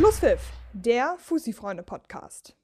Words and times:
Schlusspfiff, 0.00 0.40
der 0.72 1.16
Fussi-Freunde-Podcast. 1.18 2.56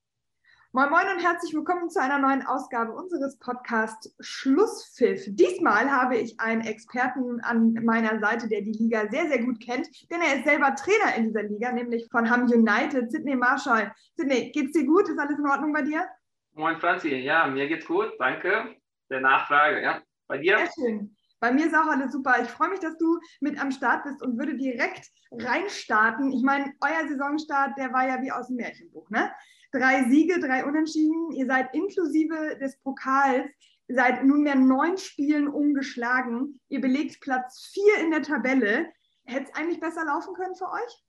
Moin 0.73 0.89
Moin 0.89 1.07
und 1.15 1.23
herzlich 1.23 1.53
willkommen 1.53 1.91
zu 1.91 2.01
einer 2.01 2.17
neuen 2.17 2.47
Ausgabe 2.47 2.93
unseres 2.93 3.39
Podcasts 3.39 4.17
Schlusspfiff. 4.21 5.23
Diesmal 5.27 5.91
habe 5.91 6.17
ich 6.17 6.41
einen 6.41 6.63
Experten 6.63 7.39
an 7.43 7.75
meiner 7.85 8.21
Seite, 8.21 8.49
der 8.49 8.63
die 8.63 8.73
Liga 8.73 9.07
sehr, 9.11 9.29
sehr 9.29 9.45
gut 9.45 9.61
kennt, 9.61 9.87
denn 10.11 10.23
er 10.23 10.37
ist 10.37 10.47
selber 10.47 10.75
Trainer 10.77 11.15
in 11.15 11.25
dieser 11.25 11.43
Liga, 11.43 11.73
nämlich 11.73 12.09
von 12.11 12.31
Ham 12.31 12.45
United, 12.45 13.13
Sidney 13.13 13.37
Marshall. 13.37 13.93
Sidney, 14.15 14.51
geht's 14.53 14.73
dir 14.73 14.87
gut? 14.87 15.07
Ist 15.07 15.19
alles 15.19 15.39
in 15.39 15.47
Ordnung 15.47 15.75
bei 15.75 15.83
dir? 15.83 16.07
Moin 16.55 16.79
Franzi, 16.79 17.17
ja, 17.17 17.47
mir 17.49 17.69
geht's 17.69 17.85
gut, 17.85 18.15
danke 18.19 18.77
der 19.11 19.21
Nachfrage, 19.21 19.83
ja. 19.83 20.01
Bei 20.27 20.39
dir? 20.39 20.57
Sehr 20.57 20.71
schön. 20.75 21.16
Bei 21.41 21.53
mir 21.53 21.67
ist 21.67 21.75
auch 21.75 21.87
alles 21.87 22.13
super. 22.13 22.37
Ich 22.43 22.49
freue 22.49 22.71
mich, 22.71 22.81
dass 22.81 22.97
du 22.97 23.19
mit 23.41 23.61
am 23.61 23.71
Start 23.71 24.05
bist 24.05 24.23
und 24.23 24.39
würde 24.39 24.57
direkt 24.57 25.07
reinstarten. 25.33 26.33
Ich 26.33 26.43
meine, 26.43 26.73
euer 26.81 27.09
Saisonstart, 27.09 27.77
der 27.79 27.93
war 27.93 28.07
ja 28.07 28.23
wie 28.23 28.33
aus 28.33 28.49
dem 28.49 28.57
Märchenbuch, 28.57 29.11
ne? 29.11 29.31
Drei 29.73 30.05
Siege, 30.09 30.41
drei 30.41 30.65
Unentschieden. 30.65 31.33
Ihr 31.33 31.47
seid 31.47 31.75
inklusive 31.75 32.57
des 32.59 32.79
Pokals 32.81 33.47
seit 33.89 34.25
nunmehr 34.25 34.57
neun 34.57 34.97
Spielen 34.97 35.49
ungeschlagen. 35.49 36.61
Ihr 36.69 36.81
belegt 36.81 37.21
Platz 37.21 37.71
vier 37.73 38.05
in 38.05 38.11
der 38.11 38.23
Tabelle. 38.23 38.91
Hätte 39.25 39.51
es 39.51 39.55
eigentlich 39.55 39.81
besser 39.81 40.05
laufen 40.05 40.35
können 40.35 40.55
für 40.55 40.71
euch? 40.71 41.03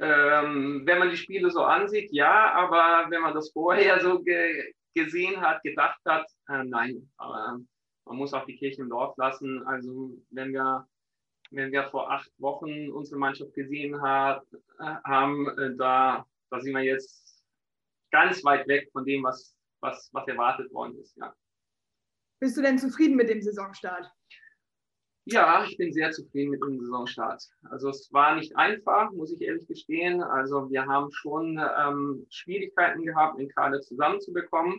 Ähm, 0.00 0.82
wenn 0.84 0.98
man 0.98 1.10
die 1.10 1.16
Spiele 1.16 1.50
so 1.50 1.62
ansieht, 1.62 2.10
ja, 2.12 2.52
aber 2.52 3.10
wenn 3.10 3.22
man 3.22 3.34
das 3.34 3.50
vorher 3.52 4.00
so 4.00 4.20
ge 4.22 4.74
gesehen 4.96 5.40
hat, 5.40 5.60
gedacht 5.62 5.98
hat, 6.06 6.26
äh, 6.48 6.62
nein. 6.64 7.10
Aber 7.16 7.58
man 8.06 8.16
muss 8.16 8.34
auch 8.34 8.44
die 8.46 8.56
Kirche 8.56 8.82
im 8.82 8.90
Dorf 8.90 9.16
lassen. 9.16 9.62
Also 9.66 10.16
wenn 10.30 10.52
wir, 10.52 10.86
wenn 11.50 11.72
wir 11.72 11.88
vor 11.90 12.10
acht 12.10 12.30
Wochen 12.38 12.90
unsere 12.90 13.18
Mannschaft 13.18 13.54
gesehen 13.54 14.00
hat, 14.00 14.44
äh, 14.78 14.94
haben, 15.04 15.48
äh, 15.58 15.76
da, 15.76 16.26
da 16.50 16.60
sind 16.60 16.74
wir 16.74 16.82
jetzt 16.82 17.44
ganz 18.10 18.44
weit 18.44 18.66
weg 18.68 18.88
von 18.92 19.04
dem, 19.04 19.22
was, 19.24 19.56
was, 19.80 20.08
was 20.12 20.28
erwartet 20.28 20.72
worden 20.72 20.98
ist. 20.98 21.16
Ja. 21.16 21.34
Bist 22.40 22.56
du 22.56 22.62
denn 22.62 22.78
zufrieden 22.78 23.16
mit 23.16 23.28
dem 23.28 23.42
Saisonstart? 23.42 24.10
Ja, 25.26 25.64
ich 25.64 25.78
bin 25.78 25.90
sehr 25.90 26.10
zufrieden 26.10 26.50
mit 26.50 26.62
dem 26.62 26.78
Saisonstart. 26.78 27.42
Also 27.70 27.88
es 27.88 28.12
war 28.12 28.36
nicht 28.36 28.54
einfach, 28.56 29.10
muss 29.12 29.32
ich 29.32 29.40
ehrlich 29.40 29.66
gestehen. 29.66 30.22
Also 30.22 30.70
wir 30.70 30.84
haben 30.84 31.10
schon 31.12 31.58
ähm, 31.78 32.26
Schwierigkeiten 32.28 33.04
gehabt, 33.04 33.38
den 33.38 33.48
Kader 33.48 33.80
zusammenzubekommen. 33.80 34.78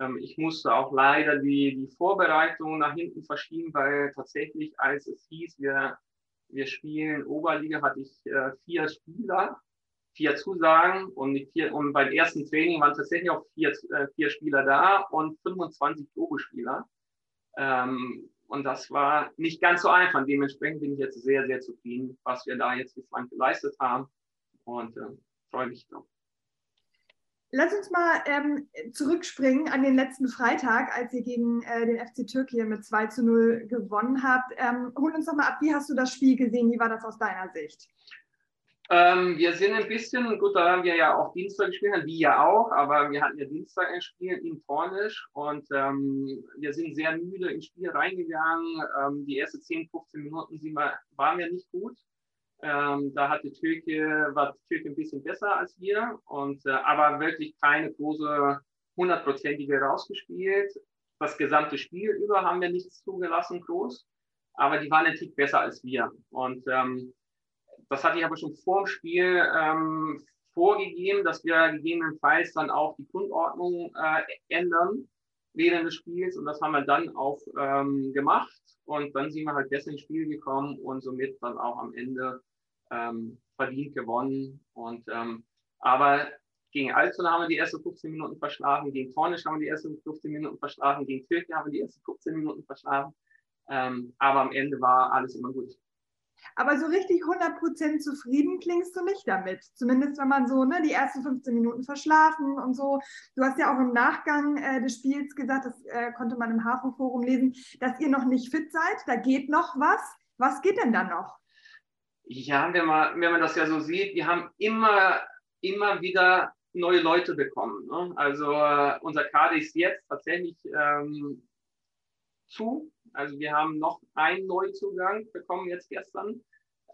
Ähm, 0.00 0.18
ich 0.18 0.36
musste 0.38 0.74
auch 0.74 0.92
leider 0.92 1.38
die, 1.38 1.76
die 1.76 1.94
Vorbereitung 1.96 2.78
nach 2.78 2.94
hinten 2.94 3.22
verschieben, 3.22 3.72
weil 3.72 4.12
tatsächlich, 4.14 4.78
als 4.80 5.06
es 5.06 5.26
hieß, 5.28 5.60
wir, 5.60 5.96
wir 6.48 6.66
spielen 6.66 7.24
Oberliga, 7.26 7.80
hatte 7.82 8.00
ich 8.00 8.20
äh, 8.24 8.52
vier 8.64 8.88
Spieler, 8.88 9.60
vier 10.14 10.34
Zusagen 10.36 11.06
und, 11.12 11.38
vier, 11.52 11.72
und 11.72 11.92
beim 11.92 12.10
ersten 12.12 12.44
Training 12.46 12.80
waren 12.80 12.94
tatsächlich 12.94 13.30
auch 13.30 13.44
vier, 13.54 13.70
äh, 13.70 14.08
vier 14.16 14.30
Spieler 14.30 14.64
da 14.64 15.02
und 15.10 15.38
25 15.42 16.12
Probe-Spieler. 16.14 16.88
Ähm, 17.56 18.30
und 18.48 18.64
das 18.64 18.90
war 18.90 19.30
nicht 19.36 19.60
ganz 19.60 19.82
so 19.82 19.90
einfach. 19.90 20.24
Dementsprechend 20.24 20.80
bin 20.80 20.94
ich 20.94 20.98
jetzt 20.98 21.22
sehr, 21.22 21.46
sehr 21.46 21.60
zufrieden, 21.60 22.18
was 22.24 22.44
wir 22.46 22.56
da 22.56 22.74
jetzt 22.74 22.96
bislang 22.96 23.28
geleistet 23.28 23.76
haben 23.78 24.08
und 24.64 24.96
äh, 24.96 25.02
freue 25.50 25.68
mich 25.68 25.86
drauf. 25.86 26.06
Lass 27.52 27.74
uns 27.74 27.90
mal 27.90 28.22
ähm, 28.26 28.68
zurückspringen 28.92 29.68
an 29.68 29.82
den 29.82 29.96
letzten 29.96 30.28
Freitag, 30.28 30.96
als 30.96 31.12
ihr 31.12 31.22
gegen 31.22 31.62
äh, 31.62 31.84
den 31.84 31.98
FC 31.98 32.24
Türkei 32.26 32.64
mit 32.64 32.84
2 32.84 33.06
zu 33.08 33.24
0 33.24 33.66
gewonnen 33.66 34.22
habt. 34.22 34.52
Ähm, 34.56 34.92
hol 34.96 35.12
uns 35.12 35.26
doch 35.26 35.34
mal 35.34 35.48
ab, 35.48 35.58
wie 35.60 35.74
hast 35.74 35.90
du 35.90 35.94
das 35.94 36.12
Spiel 36.12 36.36
gesehen? 36.36 36.70
Wie 36.70 36.78
war 36.78 36.88
das 36.88 37.04
aus 37.04 37.18
deiner 37.18 37.50
Sicht? 37.52 37.88
Ähm, 38.92 39.36
wir 39.38 39.52
sind 39.52 39.72
ein 39.72 39.86
bisschen, 39.88 40.38
gut, 40.38 40.54
da 40.54 40.70
haben 40.70 40.84
wir 40.84 40.96
ja 40.96 41.16
auch 41.16 41.32
Dienstag 41.32 41.68
gespielt, 41.68 42.06
wie 42.06 42.18
ja 42.18 42.44
auch, 42.44 42.72
aber 42.72 43.10
wir 43.10 43.20
hatten 43.20 43.38
ja 43.38 43.46
Dienstag 43.46 43.88
ein 43.88 44.00
Spiel 44.00 44.36
in 44.38 44.60
Pornisch 44.64 45.28
und 45.32 45.64
ähm, 45.72 46.44
wir 46.58 46.72
sind 46.72 46.96
sehr 46.96 47.16
müde 47.16 47.52
ins 47.52 47.66
Spiel 47.66 47.88
reingegangen. 47.90 48.82
Ähm, 49.00 49.24
die 49.26 49.38
ersten 49.38 49.60
10, 49.60 49.88
15 49.90 50.22
Minuten 50.22 50.60
wir, 50.60 50.94
waren 51.16 51.38
wir 51.38 51.50
nicht 51.50 51.70
gut. 51.70 51.96
Ähm, 52.62 53.12
da 53.14 53.28
hatte 53.28 53.52
Türke, 53.52 54.30
war 54.34 54.54
Türke 54.68 54.90
ein 54.90 54.96
bisschen 54.96 55.22
besser 55.22 55.56
als 55.56 55.78
wir, 55.80 56.18
und, 56.26 56.64
äh, 56.66 56.70
aber 56.70 57.20
wirklich 57.20 57.54
keine 57.60 57.92
große 57.92 58.60
hundertprozentige 58.96 59.80
rausgespielt. 59.80 60.72
Das 61.18 61.36
gesamte 61.36 61.78
Spiel 61.78 62.10
über 62.12 62.42
haben 62.42 62.60
wir 62.60 62.70
nichts 62.70 63.02
zugelassen, 63.02 63.60
groß, 63.60 64.06
aber 64.54 64.78
die 64.78 64.90
waren 64.90 65.04
natürlich 65.04 65.34
besser 65.34 65.60
als 65.60 65.82
wir. 65.84 66.10
Und 66.30 66.66
ähm, 66.68 67.14
das 67.88 68.04
hatte 68.04 68.18
ich 68.18 68.24
aber 68.24 68.36
schon 68.36 68.54
vor 68.64 68.82
dem 68.82 68.86
Spiel 68.86 69.42
ähm, 69.58 70.24
vorgegeben, 70.54 71.24
dass 71.24 71.44
wir 71.44 71.72
gegebenenfalls 71.72 72.52
dann 72.52 72.70
auch 72.70 72.96
die 72.96 73.06
Grundordnung 73.08 73.94
äh, 73.94 74.22
ändern 74.48 75.08
während 75.54 75.86
des 75.86 75.94
Spiels 75.94 76.36
und 76.36 76.44
das 76.44 76.60
haben 76.60 76.72
wir 76.72 76.82
dann 76.82 77.14
auch 77.16 77.38
ähm, 77.58 78.12
gemacht 78.12 78.62
und 78.84 79.14
dann 79.14 79.30
sind 79.30 79.44
wir 79.44 79.54
halt 79.54 79.70
besser 79.70 79.90
ins 79.90 80.02
Spiel 80.02 80.28
gekommen 80.28 80.78
und 80.78 81.02
somit 81.02 81.36
dann 81.40 81.58
auch 81.58 81.78
am 81.78 81.92
Ende 81.94 82.40
ähm, 82.90 83.38
verdient 83.56 83.94
gewonnen. 83.94 84.64
Und, 84.72 85.04
ähm, 85.12 85.44
aber 85.80 86.28
gegen 86.72 86.92
Altona 86.92 87.32
haben 87.32 87.42
wir 87.42 87.48
die 87.48 87.58
ersten 87.58 87.82
15 87.82 88.10
Minuten 88.12 88.38
verschlafen, 88.38 88.92
gegen 88.92 89.12
Tornisch 89.12 89.44
haben 89.44 89.56
wir 89.56 89.66
die 89.66 89.68
ersten 89.68 90.00
15 90.02 90.30
Minuten 90.30 90.58
verschlafen, 90.58 91.06
gegen 91.06 91.26
Türkei 91.26 91.54
haben 91.54 91.66
wir 91.66 91.72
die 91.72 91.80
ersten 91.80 92.00
15 92.04 92.34
Minuten 92.34 92.64
verschlafen. 92.64 93.14
Ähm, 93.68 94.14
aber 94.18 94.40
am 94.40 94.52
Ende 94.52 94.80
war 94.80 95.12
alles 95.12 95.34
immer 95.34 95.52
gut. 95.52 95.72
Aber 96.54 96.78
so 96.78 96.86
richtig 96.86 97.22
100% 97.22 97.98
zufrieden 97.98 98.58
klingst 98.60 98.96
du 98.96 99.04
nicht 99.04 99.26
damit. 99.26 99.62
Zumindest 99.74 100.18
wenn 100.18 100.28
man 100.28 100.48
so 100.48 100.64
ne, 100.64 100.80
die 100.82 100.92
ersten 100.92 101.22
15 101.22 101.54
Minuten 101.54 101.84
verschlafen 101.84 102.58
und 102.58 102.74
so. 102.74 103.00
Du 103.36 103.42
hast 103.44 103.58
ja 103.58 103.74
auch 103.74 103.78
im 103.78 103.92
Nachgang 103.92 104.56
äh, 104.56 104.80
des 104.80 104.96
Spiels 104.96 105.34
gesagt, 105.34 105.66
das 105.66 105.84
äh, 105.86 106.12
konnte 106.12 106.36
man 106.36 106.50
im 106.50 106.64
Hafenforum 106.64 107.22
lesen, 107.22 107.54
dass 107.78 108.00
ihr 108.00 108.08
noch 108.08 108.24
nicht 108.24 108.50
fit 108.50 108.72
seid. 108.72 108.96
Da 109.06 109.16
geht 109.16 109.48
noch 109.50 109.78
was. 109.78 110.00
Was 110.38 110.62
geht 110.62 110.78
denn 110.78 110.92
da 110.92 111.04
noch? 111.04 111.38
Ja, 112.32 112.72
wenn 112.72 112.86
man, 112.86 113.20
wenn 113.20 113.32
man 113.32 113.40
das 113.40 113.56
ja 113.56 113.66
so 113.66 113.80
sieht, 113.80 114.14
wir 114.14 114.24
haben 114.24 114.50
immer, 114.56 115.20
immer 115.62 116.00
wieder 116.00 116.52
neue 116.72 117.00
Leute 117.00 117.34
bekommen. 117.34 117.88
Ne? 117.88 118.12
Also 118.14 118.52
äh, 118.52 119.00
unser 119.00 119.24
Kader 119.24 119.56
ist 119.56 119.74
jetzt 119.74 120.06
tatsächlich 120.08 120.56
ähm, 120.66 121.42
zu. 122.46 122.88
Also 123.14 123.36
wir 123.40 123.50
haben 123.50 123.80
noch 123.80 124.00
einen 124.14 124.46
Neuzugang 124.46 125.26
bekommen 125.32 125.68
jetzt 125.70 125.90
gestern. 125.90 126.40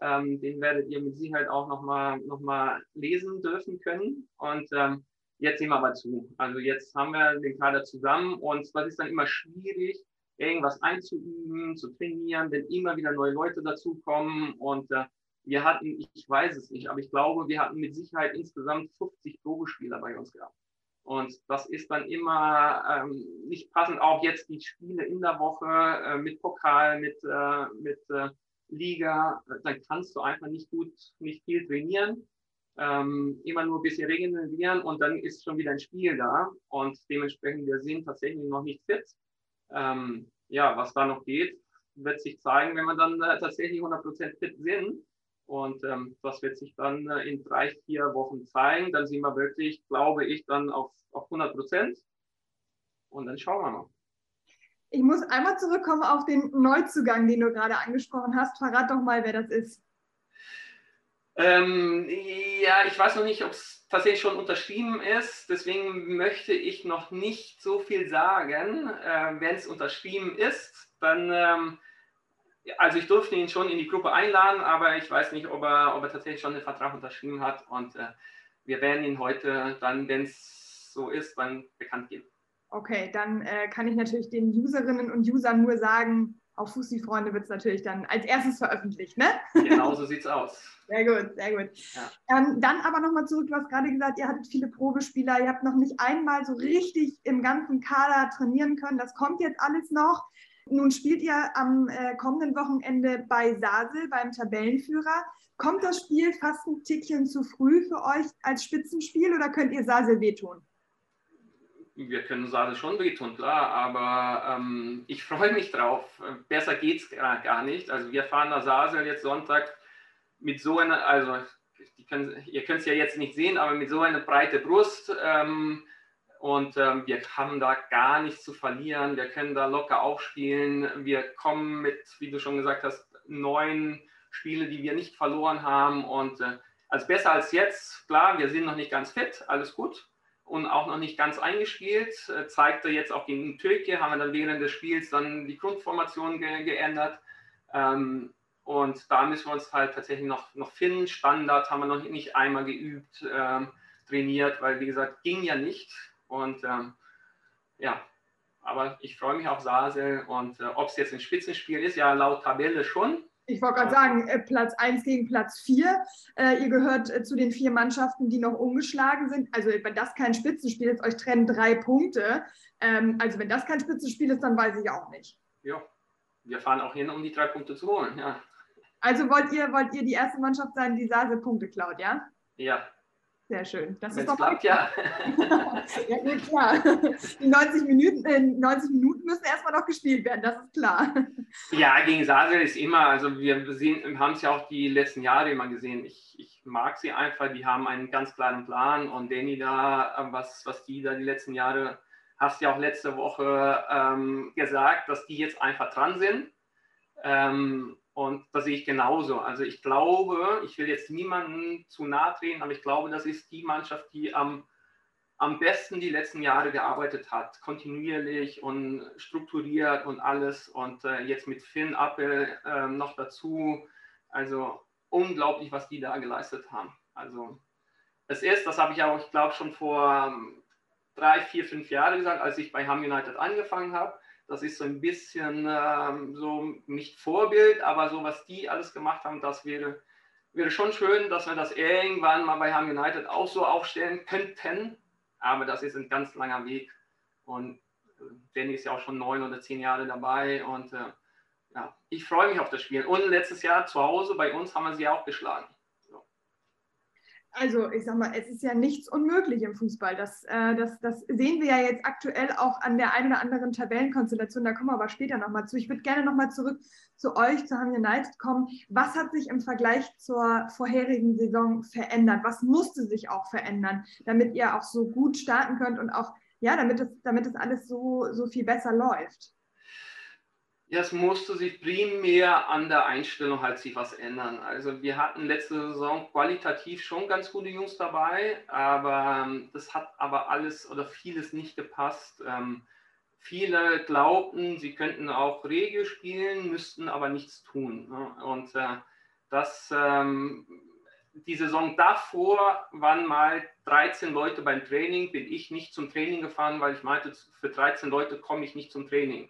Ähm, 0.01 0.41
den 0.41 0.59
werdet 0.59 0.89
ihr 0.89 1.01
mit 1.01 1.15
Sicherheit 1.15 1.49
auch 1.49 1.67
nochmal 1.67 2.19
noch 2.21 2.39
mal 2.39 2.81
lesen 2.95 3.39
dürfen 3.43 3.79
können. 3.81 4.27
Und 4.39 4.67
ähm, 4.73 5.05
jetzt 5.37 5.59
sehen 5.59 5.69
wir 5.69 5.75
aber 5.75 5.93
zu. 5.93 6.33
Also 6.37 6.57
jetzt 6.57 6.95
haben 6.95 7.11
wir 7.11 7.39
den 7.39 7.59
Kader 7.59 7.83
zusammen 7.83 8.39
und 8.39 8.67
das 8.73 8.87
ist 8.87 8.97
dann 8.97 9.09
immer 9.09 9.27
schwierig, 9.27 10.03
irgendwas 10.37 10.81
einzuüben, 10.81 11.77
zu 11.77 11.93
trainieren, 11.93 12.49
wenn 12.49 12.65
immer 12.69 12.97
wieder 12.97 13.11
neue 13.11 13.33
Leute 13.33 13.61
dazukommen 13.61 14.53
und 14.53 14.89
äh, 14.89 15.05
wir 15.47 15.63
hatten, 15.63 15.97
ich 16.13 16.29
weiß 16.29 16.57
es 16.57 16.69
nicht, 16.69 16.89
aber 16.89 16.99
ich 16.99 17.09
glaube, 17.09 17.47
wir 17.47 17.61
hatten 17.61 17.77
mit 17.77 17.95
Sicherheit 17.95 18.35
insgesamt 18.35 18.91
50 18.97 19.41
Probespieler 19.41 19.99
bei 19.99 20.17
uns 20.17 20.33
gehabt. 20.33 20.55
Und 21.03 21.33
das 21.47 21.69
ist 21.69 21.89
dann 21.89 22.09
immer 22.09 22.83
ähm, 22.89 23.25
nicht 23.47 23.71
passend. 23.71 24.01
Auch 24.01 24.21
jetzt 24.23 24.49
die 24.49 24.59
Spiele 24.59 25.05
in 25.05 25.21
der 25.21 25.39
Woche 25.39 25.65
äh, 25.65 26.17
mit 26.17 26.41
Pokal, 26.41 26.99
mit, 26.99 27.15
äh, 27.23 27.65
mit 27.81 27.99
äh, 28.09 28.29
Liga, 28.67 29.41
dann 29.63 29.81
kannst 29.87 30.13
du 30.17 30.19
einfach 30.19 30.47
nicht 30.47 30.69
gut, 30.69 30.91
nicht 31.19 31.45
viel 31.45 31.65
trainieren. 31.65 32.27
Ähm, 32.77 33.39
immer 33.45 33.65
nur 33.65 33.79
ein 33.79 33.83
bisschen 33.83 34.11
regenerieren 34.11 34.81
und 34.81 35.01
dann 35.01 35.17
ist 35.19 35.45
schon 35.45 35.57
wieder 35.57 35.71
ein 35.71 35.79
Spiel 35.79 36.17
da. 36.17 36.51
Und 36.67 36.99
dementsprechend, 37.09 37.65
wir 37.67 37.79
sind 37.79 38.03
tatsächlich 38.03 38.43
noch 38.43 38.63
nicht 38.63 38.83
fit. 38.85 39.05
Ähm, 39.71 40.29
ja, 40.49 40.75
was 40.75 40.93
da 40.93 41.05
noch 41.05 41.23
geht, 41.23 41.57
wird 41.95 42.19
sich 42.21 42.37
zeigen, 42.41 42.75
wenn 42.75 42.85
wir 42.85 42.95
dann 42.97 43.13
äh, 43.21 43.39
tatsächlich 43.39 43.79
100% 43.79 44.37
fit 44.39 44.57
sind. 44.59 45.01
Und 45.47 45.81
ähm, 45.85 46.17
das 46.21 46.41
wird 46.41 46.57
sich 46.57 46.75
dann 46.75 47.07
äh, 47.09 47.23
in 47.23 47.43
drei, 47.43 47.69
vier 47.85 48.13
Wochen 48.13 48.45
zeigen. 48.45 48.91
Dann 48.91 49.07
sind 49.07 49.21
wir 49.21 49.35
wirklich, 49.35 49.85
glaube 49.87 50.25
ich, 50.25 50.45
dann 50.45 50.69
auf, 50.69 50.91
auf 51.11 51.23
100 51.25 51.53
Prozent. 51.53 51.97
Und 53.09 53.25
dann 53.25 53.37
schauen 53.37 53.63
wir 53.63 53.71
mal. 53.71 53.89
Ich 54.89 55.01
muss 55.01 55.21
einmal 55.23 55.57
zurückkommen 55.57 56.03
auf 56.03 56.25
den 56.25 56.51
Neuzugang, 56.51 57.27
den 57.27 57.39
du 57.39 57.51
gerade 57.51 57.77
angesprochen 57.77 58.35
hast. 58.35 58.57
Verrat 58.57 58.91
doch 58.91 59.01
mal, 59.01 59.23
wer 59.23 59.33
das 59.33 59.49
ist. 59.49 59.81
Ähm, 61.37 62.09
ja, 62.09 62.85
ich 62.87 62.97
weiß 62.97 63.15
noch 63.15 63.23
nicht, 63.23 63.43
ob 63.43 63.51
es 63.51 63.85
tatsächlich 63.89 64.21
schon 64.21 64.37
unterschrieben 64.37 65.01
ist. 65.01 65.49
Deswegen 65.49 66.17
möchte 66.17 66.53
ich 66.53 66.83
noch 66.83 67.11
nicht 67.11 67.61
so 67.61 67.79
viel 67.79 68.09
sagen. 68.09 68.89
Äh, 68.89 69.39
Wenn 69.39 69.55
es 69.55 69.67
unterschrieben 69.67 70.37
ist, 70.37 70.89
dann 70.99 71.31
ähm, 71.31 71.79
also 72.77 72.97
ich 72.97 73.07
durfte 73.07 73.35
ihn 73.35 73.49
schon 73.49 73.69
in 73.69 73.77
die 73.77 73.87
Gruppe 73.87 74.11
einladen, 74.11 74.61
aber 74.61 74.97
ich 74.97 75.09
weiß 75.09 75.31
nicht, 75.31 75.47
ob 75.47 75.63
er, 75.63 75.95
ob 75.95 76.03
er 76.03 76.11
tatsächlich 76.11 76.41
schon 76.41 76.53
den 76.53 76.63
Vertrag 76.63 76.93
unterschrieben 76.93 77.41
hat. 77.41 77.65
Und 77.69 77.95
äh, 77.95 78.07
wir 78.65 78.81
werden 78.81 79.03
ihn 79.03 79.19
heute 79.19 79.77
dann, 79.79 80.07
wenn 80.07 80.23
es 80.23 80.91
so 80.93 81.09
ist, 81.09 81.37
dann 81.37 81.65
bekannt 81.77 82.09
geben. 82.09 82.25
Okay, 82.69 83.09
dann 83.13 83.41
äh, 83.41 83.69
kann 83.69 83.87
ich 83.87 83.95
natürlich 83.95 84.29
den 84.29 84.49
Userinnen 84.49 85.11
und 85.11 85.27
Usern 85.31 85.61
nur 85.61 85.77
sagen, 85.77 86.41
auf 86.55 86.73
Fussi-Freunde 86.73 87.33
wird 87.33 87.43
es 87.43 87.49
natürlich 87.49 87.83
dann 87.83 88.05
als 88.05 88.25
erstes 88.25 88.57
veröffentlicht, 88.57 89.17
ne? 89.17 89.27
Genau 89.53 89.93
so 89.93 90.05
sieht 90.07 90.21
es 90.21 90.27
aus. 90.27 90.59
Sehr 90.87 91.05
gut, 91.05 91.35
sehr 91.35 91.51
gut. 91.51 91.69
Ja. 91.93 92.37
Ähm, 92.37 92.59
dann 92.59 92.79
aber 92.81 92.99
nochmal 92.99 93.27
zurück, 93.27 93.47
du 93.47 93.55
hast 93.55 93.69
gerade 93.69 93.91
gesagt, 93.91 94.17
ihr 94.19 94.27
hattet 94.27 94.47
viele 94.47 94.67
Probespieler, 94.67 95.39
ihr 95.39 95.49
habt 95.49 95.63
noch 95.63 95.75
nicht 95.75 95.99
einmal 95.99 96.45
so 96.45 96.53
richtig 96.53 97.19
im 97.23 97.43
ganzen 97.43 97.81
Kader 97.81 98.29
trainieren 98.35 98.75
können. 98.75 98.97
Das 98.97 99.13
kommt 99.13 99.41
jetzt 99.41 99.59
alles 99.59 99.91
noch. 99.91 100.25
Nun 100.69 100.91
spielt 100.91 101.21
ihr 101.21 101.49
am 101.55 101.87
äh, 101.89 102.15
kommenden 102.17 102.55
Wochenende 102.55 103.25
bei 103.27 103.55
Sasel, 103.55 104.07
beim 104.09 104.31
Tabellenführer. 104.31 105.25
Kommt 105.57 105.83
das 105.83 106.01
Spiel 106.01 106.33
fast 106.33 106.67
ein 106.67 106.83
Tickchen 106.83 107.25
zu 107.25 107.43
früh 107.43 107.81
für 107.87 108.03
euch 108.03 108.25
als 108.43 108.63
Spitzenspiel 108.63 109.33
oder 109.33 109.49
könnt 109.49 109.73
ihr 109.73 109.83
Sasel 109.83 110.19
wehtun? 110.19 110.61
Wir 111.95 112.23
können 112.23 112.47
Sasel 112.47 112.75
schon 112.75 112.99
wehtun, 112.99 113.35
klar, 113.35 113.69
aber 113.69 114.55
ähm, 114.55 115.03
ich 115.07 115.23
freue 115.23 115.51
mich 115.53 115.71
drauf. 115.71 116.21
Besser 116.47 116.75
geht 116.75 117.01
es 117.01 117.09
gar 117.09 117.63
nicht. 117.63 117.89
Also 117.89 118.11
wir 118.11 118.23
fahren 118.25 118.49
nach 118.49 118.63
Sasel 118.63 119.07
jetzt 119.07 119.23
Sonntag 119.23 119.75
mit 120.39 120.61
so 120.61 120.77
einer, 120.77 121.07
also 121.07 121.37
können, 122.07 122.43
ihr 122.45 122.63
könnt 122.63 122.81
es 122.81 122.85
ja 122.85 122.93
jetzt 122.93 123.17
nicht 123.17 123.35
sehen, 123.35 123.57
aber 123.57 123.73
mit 123.73 123.89
so 123.89 124.01
einer 124.01 124.19
breite 124.19 124.59
Brust. 124.59 125.11
Ähm, 125.23 125.83
und 126.39 126.77
ähm, 126.77 127.03
wir 127.07 127.21
haben 127.35 127.59
da 127.59 127.75
gar 127.89 128.21
nichts 128.21 128.43
zu 128.43 128.53
verlieren. 128.53 129.15
Wir 129.15 129.29
können 129.29 129.55
da 129.55 129.65
locker 129.65 130.01
aufspielen. 130.01 131.05
Wir 131.05 131.23
kommen 131.35 131.81
mit, 131.81 131.99
wie 132.19 132.29
du 132.29 132.39
schon 132.39 132.57
gesagt 132.57 132.83
hast, 132.83 133.07
neun 133.27 134.01
Spiele, 134.29 134.67
die 134.67 134.83
wir 134.83 134.93
nicht 134.93 135.15
verloren 135.15 135.63
haben. 135.63 136.05
Und 136.05 136.39
äh, 136.41 136.57
also 136.89 137.07
besser 137.07 137.33
als 137.33 137.51
jetzt. 137.51 138.07
Klar, 138.07 138.37
wir 138.37 138.49
sind 138.49 138.65
noch 138.65 138.75
nicht 138.75 138.91
ganz 138.91 139.11
fit, 139.11 139.43
alles 139.47 139.75
gut. 139.75 140.07
Und 140.43 140.65
auch 140.65 140.87
noch 140.87 140.97
nicht 140.97 141.17
ganz 141.17 141.39
eingespielt. 141.39 142.13
Äh, 142.29 142.47
zeigte 142.47 142.89
jetzt 142.89 143.11
auch 143.11 143.25
gegen 143.25 143.57
Türkei, 143.57 143.97
haben 143.97 144.11
wir 144.11 144.23
dann 144.23 144.33
während 144.33 144.61
des 144.61 144.71
Spiels 144.71 145.09
dann 145.09 145.47
die 145.47 145.57
Grundformation 145.57 146.39
ge 146.39 146.63
geändert. 146.63 147.19
Ähm, 147.73 148.33
und 148.63 149.09
da 149.09 149.25
müssen 149.25 149.47
wir 149.47 149.53
uns 149.53 149.71
halt 149.73 149.95
tatsächlich 149.95 150.27
noch, 150.27 150.53
noch 150.53 150.71
finden. 150.71 151.07
Standard 151.07 151.71
haben 151.71 151.79
wir 151.79 151.87
noch 151.87 152.03
nicht 152.03 152.35
einmal 152.35 152.65
geübt, 152.65 153.25
ähm, 153.33 153.71
trainiert, 154.07 154.61
weil 154.61 154.79
wie 154.79 154.85
gesagt, 154.85 155.23
ging 155.23 155.43
ja 155.43 155.55
nicht. 155.55 155.89
Und 156.27 156.63
ähm, 156.63 156.93
ja, 157.77 158.01
aber 158.61 158.97
ich 159.01 159.17
freue 159.17 159.37
mich 159.37 159.47
auf 159.47 159.61
Sasel 159.61 160.25
und 160.27 160.59
äh, 160.59 160.65
ob 160.75 160.89
es 160.89 160.97
jetzt 160.97 161.13
ein 161.13 161.19
Spitzenspiel 161.19 161.83
ist, 161.83 161.95
ja, 161.95 162.13
laut 162.13 162.43
Tabelle 162.43 162.83
schon. 162.83 163.23
Ich 163.49 163.61
wollte 163.61 163.75
gerade 163.75 163.91
sagen, 163.91 164.27
äh, 164.27 164.39
Platz 164.39 164.73
1 164.77 165.03
gegen 165.03 165.25
Platz 165.25 165.61
4. 165.61 166.03
Äh, 166.35 166.61
ihr 166.61 166.69
gehört 166.69 167.09
äh, 167.09 167.23
zu 167.23 167.37
den 167.37 167.51
vier 167.51 167.71
Mannschaften, 167.71 168.29
die 168.29 168.39
noch 168.39 168.53
ungeschlagen 168.53 169.29
sind. 169.29 169.47
Also 169.53 169.69
wenn 169.69 169.95
das 169.95 170.13
kein 170.15 170.33
Spitzenspiel 170.33 170.89
ist, 170.89 171.01
euch 171.01 171.15
trennen 171.15 171.47
drei 171.47 171.75
Punkte. 171.75 172.43
Ähm, 172.81 173.17
also 173.21 173.39
wenn 173.39 173.47
das 173.47 173.65
kein 173.65 173.79
Spitzenspiel 173.79 174.31
ist, 174.31 174.43
dann 174.43 174.57
weiß 174.57 174.75
ich 174.81 174.89
auch 174.89 175.09
nicht. 175.09 175.39
Ja, 175.61 175.81
wir 176.43 176.59
fahren 176.59 176.81
auch 176.81 176.93
hin, 176.93 177.09
um 177.09 177.23
die 177.23 177.31
drei 177.31 177.47
Punkte 177.47 177.75
zu 177.75 177.87
holen, 177.87 178.17
ja. 178.17 178.41
Also 178.99 179.29
wollt 179.29 179.53
ihr, 179.53 179.71
wollt 179.71 179.93
ihr 179.93 180.03
die 180.03 180.13
erste 180.13 180.41
Mannschaft 180.41 180.73
sein, 180.75 180.97
die 180.97 181.07
Sase 181.07 181.37
Punkte 181.37 181.69
klaut, 181.69 181.99
ja? 181.99 182.27
Ja. 182.57 182.85
Sehr 183.49 183.63
schön. 183.63 183.97
Das 184.01 184.13
Wenn's 184.13 184.17
ist 184.17 184.29
doch 184.29 184.35
klappt, 184.35 184.63
ja. 184.65 184.89
ja, 186.09 186.17
gut, 186.17 186.45
klar. 186.49 186.83
Die 187.39 187.47
90 187.47 187.83
Minuten, 187.83 188.25
äh, 188.25 188.41
90 188.41 188.91
Minuten 188.91 189.23
müssen 189.23 189.45
erstmal 189.45 189.71
noch 189.71 189.85
gespielt 189.85 190.25
werden, 190.25 190.41
das 190.41 190.57
ist 190.57 190.73
klar. 190.73 191.13
Ja, 191.71 192.03
gegen 192.03 192.25
Sasel 192.25 192.61
ist 192.61 192.75
immer, 192.75 193.07
also 193.07 193.39
wir 193.39 193.55
haben 194.19 194.33
es 194.33 194.41
ja 194.41 194.51
auch 194.51 194.67
die 194.67 194.89
letzten 194.89 195.21
Jahre 195.21 195.49
immer 195.49 195.69
gesehen. 195.69 196.03
Ich, 196.03 196.35
ich 196.37 196.61
mag 196.65 196.97
sie 196.97 197.13
einfach, 197.13 197.53
die 197.53 197.65
haben 197.65 197.87
einen 197.87 198.11
ganz 198.11 198.35
klaren 198.35 198.65
Plan 198.65 199.07
und 199.07 199.31
Danny 199.31 199.57
da, 199.57 200.27
was, 200.31 200.65
was 200.65 200.83
die 200.83 201.01
da 201.01 201.13
die 201.13 201.23
letzten 201.23 201.53
Jahre, 201.53 201.99
hast 202.37 202.59
ja 202.59 202.73
auch 202.73 202.79
letzte 202.79 203.15
Woche 203.15 203.81
ähm, 203.89 204.51
gesagt, 204.57 205.07
dass 205.07 205.25
die 205.25 205.37
jetzt 205.37 205.61
einfach 205.61 205.93
dran 205.93 206.19
sind. 206.19 206.51
Ähm, 207.23 207.97
und 208.17 208.47
das 208.51 208.63
sehe 208.63 208.75
ich 208.75 208.83
genauso. 208.83 209.39
Also 209.41 209.61
ich 209.61 209.83
glaube, 209.83 210.63
ich 210.65 210.75
will 210.79 210.87
jetzt 210.87 211.11
niemanden 211.11 211.85
zu 211.87 212.03
nahe 212.03 212.33
treten, 212.33 212.63
aber 212.63 212.71
ich 212.71 212.81
glaube, 212.81 213.11
das 213.11 213.27
ist 213.27 213.51
die 213.51 213.61
Mannschaft, 213.61 214.11
die 214.11 214.33
am, 214.33 214.67
am 215.37 215.59
besten 215.59 215.99
die 215.99 216.09
letzten 216.09 216.41
Jahre 216.41 216.71
gearbeitet 216.71 217.31
hat. 217.31 217.61
Kontinuierlich 217.61 218.63
und 218.63 219.07
strukturiert 219.17 220.07
und 220.07 220.19
alles. 220.19 220.67
Und 220.67 221.05
äh, 221.05 221.19
jetzt 221.25 221.47
mit 221.47 221.61
Finn 221.61 221.93
Appel 221.93 222.57
äh, 222.65 222.87
noch 222.87 223.15
dazu. 223.15 223.87
Also 224.29 224.81
unglaublich, 225.09 225.71
was 225.71 225.87
die 225.87 225.99
da 225.99 226.17
geleistet 226.17 226.71
haben. 226.71 226.91
Also 227.13 227.61
es 228.25 228.41
ist, 228.41 228.65
das 228.65 228.79
habe 228.79 228.93
ich 228.93 229.03
auch, 229.03 229.19
ich 229.19 229.29
glaube, 229.29 229.53
schon 229.53 229.73
vor 229.73 230.25
ähm, 230.25 230.63
drei, 231.13 231.41
vier, 231.41 231.65
fünf 231.65 231.91
Jahren 231.91 232.17
gesagt, 232.17 232.41
als 232.41 232.57
ich 232.57 232.71
bei 232.71 232.87
Ham 232.87 233.03
United 233.03 233.35
angefangen 233.35 233.93
habe 233.93 234.17
das 234.47 234.63
ist 234.63 234.77
so 234.77 234.85
ein 234.85 235.01
bisschen 235.01 235.67
ähm, 235.69 236.35
so 236.35 236.75
nicht 236.87 237.19
Vorbild, 237.19 237.81
aber 237.81 238.09
so 238.09 238.23
was 238.23 238.45
die 238.45 238.69
alles 238.69 238.93
gemacht 238.93 239.23
haben, 239.23 239.41
das 239.41 239.65
wäre, 239.65 240.01
wäre 240.53 240.71
schon 240.71 240.93
schön, 240.93 241.29
dass 241.29 241.47
wir 241.47 241.55
das 241.55 241.71
irgendwann 241.73 242.45
mal 242.45 242.57
bei 242.57 242.73
Ham 242.73 242.89
United 242.89 243.27
auch 243.27 243.47
so 243.47 243.65
aufstellen 243.65 244.25
könnten. 244.25 244.97
Aber 245.39 245.65
das 245.65 245.83
ist 245.83 245.95
ein 245.95 246.09
ganz 246.09 246.33
langer 246.35 246.65
Weg. 246.65 246.91
Und 247.45 247.79
äh, 248.19 248.23
Danny 248.55 248.73
ist 248.73 248.85
ja 248.85 248.93
auch 248.93 249.01
schon 249.01 249.17
neun 249.17 249.43
oder 249.43 249.59
zehn 249.59 249.79
Jahre 249.79 250.07
dabei. 250.07 250.65
Und 250.65 250.93
äh, 250.93 251.11
ja, 251.75 251.95
ich 252.09 252.25
freue 252.25 252.49
mich 252.49 252.59
auf 252.59 252.69
das 252.69 252.81
Spiel. 252.81 253.05
Und 253.05 253.27
letztes 253.27 253.61
Jahr 253.61 253.85
zu 253.85 254.01
Hause 254.01 254.35
bei 254.35 254.53
uns 254.53 254.73
haben 254.73 254.85
wir 254.85 254.95
sie 254.95 255.07
auch 255.07 255.25
geschlagen 255.25 255.67
also 257.51 257.91
ich 257.91 258.05
sag 258.05 258.17
mal, 258.17 258.33
es 258.35 258.47
ist 258.47 258.61
ja 258.61 258.73
nichts 258.73 259.09
unmöglich 259.09 259.63
im 259.63 259.75
Fußball. 259.75 260.15
Das, 260.15 260.43
äh, 260.45 260.75
das, 260.75 260.99
das 260.99 261.21
sehen 261.21 261.61
wir 261.61 261.67
ja 261.67 261.79
jetzt 261.79 262.05
aktuell 262.05 262.51
auch 262.57 262.79
an 262.81 262.97
der 262.97 263.13
einen 263.13 263.31
oder 263.31 263.41
anderen 263.41 263.71
Tabellenkonstellation. 263.71 264.63
Da 264.63 264.73
kommen 264.73 264.89
wir 264.89 264.93
aber 264.93 265.09
später 265.09 265.37
nochmal 265.37 265.67
zu. 265.67 265.77
Ich 265.77 265.89
würde 265.89 266.01
gerne 266.01 266.23
nochmal 266.23 266.51
zurück 266.51 266.79
zu 267.15 267.35
euch, 267.35 267.65
zu 267.65 267.77
Ham 267.77 267.93
United 267.93 268.37
kommen. 268.37 268.67
Was 268.89 269.15
hat 269.15 269.31
sich 269.31 269.49
im 269.49 269.61
Vergleich 269.61 270.05
zur 270.17 270.67
vorherigen 270.69 271.35
Saison 271.37 271.83
verändert? 271.83 272.41
Was 272.43 272.61
musste 272.61 273.07
sich 273.07 273.29
auch 273.29 273.49
verändern, 273.49 274.05
damit 274.25 274.55
ihr 274.55 274.75
auch 274.75 274.83
so 274.83 275.09
gut 275.09 275.37
starten 275.37 275.77
könnt 275.77 275.99
und 275.99 276.11
auch, 276.11 276.33
ja, 276.59 276.75
damit 276.75 276.99
es, 276.99 277.07
damit 277.23 277.47
es 277.47 277.55
alles 277.55 277.87
so, 277.87 278.31
so 278.33 278.45
viel 278.47 278.65
besser 278.65 278.93
läuft? 278.93 279.56
Ja, 280.89 281.01
es 281.01 281.11
musste 281.11 281.57
sich 281.57 281.81
primär 281.81 282.69
an 282.69 282.87
der 282.87 283.05
Einstellung 283.07 283.61
halt 283.61 283.77
sich 283.77 283.93
was 283.97 284.13
ändern. 284.13 284.59
Also 284.59 285.01
wir 285.01 285.17
hatten 285.17 285.45
letzte 285.45 285.91
Saison 285.91 286.31
qualitativ 286.31 287.03
schon 287.03 287.27
ganz 287.27 287.51
gute 287.51 287.67
Jungs 287.67 287.97
dabei, 287.97 288.63
aber 288.69 289.43
ähm, 289.45 289.69
das 289.73 289.93
hat 289.93 290.13
aber 290.17 290.49
alles 290.49 290.89
oder 290.89 291.05
vieles 291.05 291.51
nicht 291.51 291.75
gepasst. 291.75 292.41
Ähm, 292.47 292.83
viele 293.37 294.05
glaubten, 294.05 294.77
sie 294.77 294.95
könnten 294.95 295.27
auch 295.29 295.65
Regio 295.65 296.05
spielen, 296.05 296.69
müssten 296.69 297.09
aber 297.09 297.27
nichts 297.27 297.63
tun. 297.63 298.07
Ne? 298.07 298.43
Und 298.45 298.73
äh, 298.73 298.97
das, 299.49 299.93
ähm, 299.93 300.65
die 301.33 301.55
Saison 301.55 301.97
davor 301.97 302.87
waren 302.93 303.25
mal 303.25 303.61
13 303.85 304.33
Leute 304.33 304.61
beim 304.61 304.85
Training, 304.85 305.33
bin 305.33 305.51
ich 305.51 305.69
nicht 305.69 305.93
zum 305.93 306.09
Training 306.09 306.41
gefahren, 306.41 306.79
weil 306.79 306.93
ich 306.93 307.03
meinte, 307.03 307.33
für 307.59 307.69
13 307.69 308.09
Leute 308.09 308.39
komme 308.39 308.63
ich 308.63 308.73
nicht 308.73 308.93
zum 308.93 309.09
Training. 309.09 309.49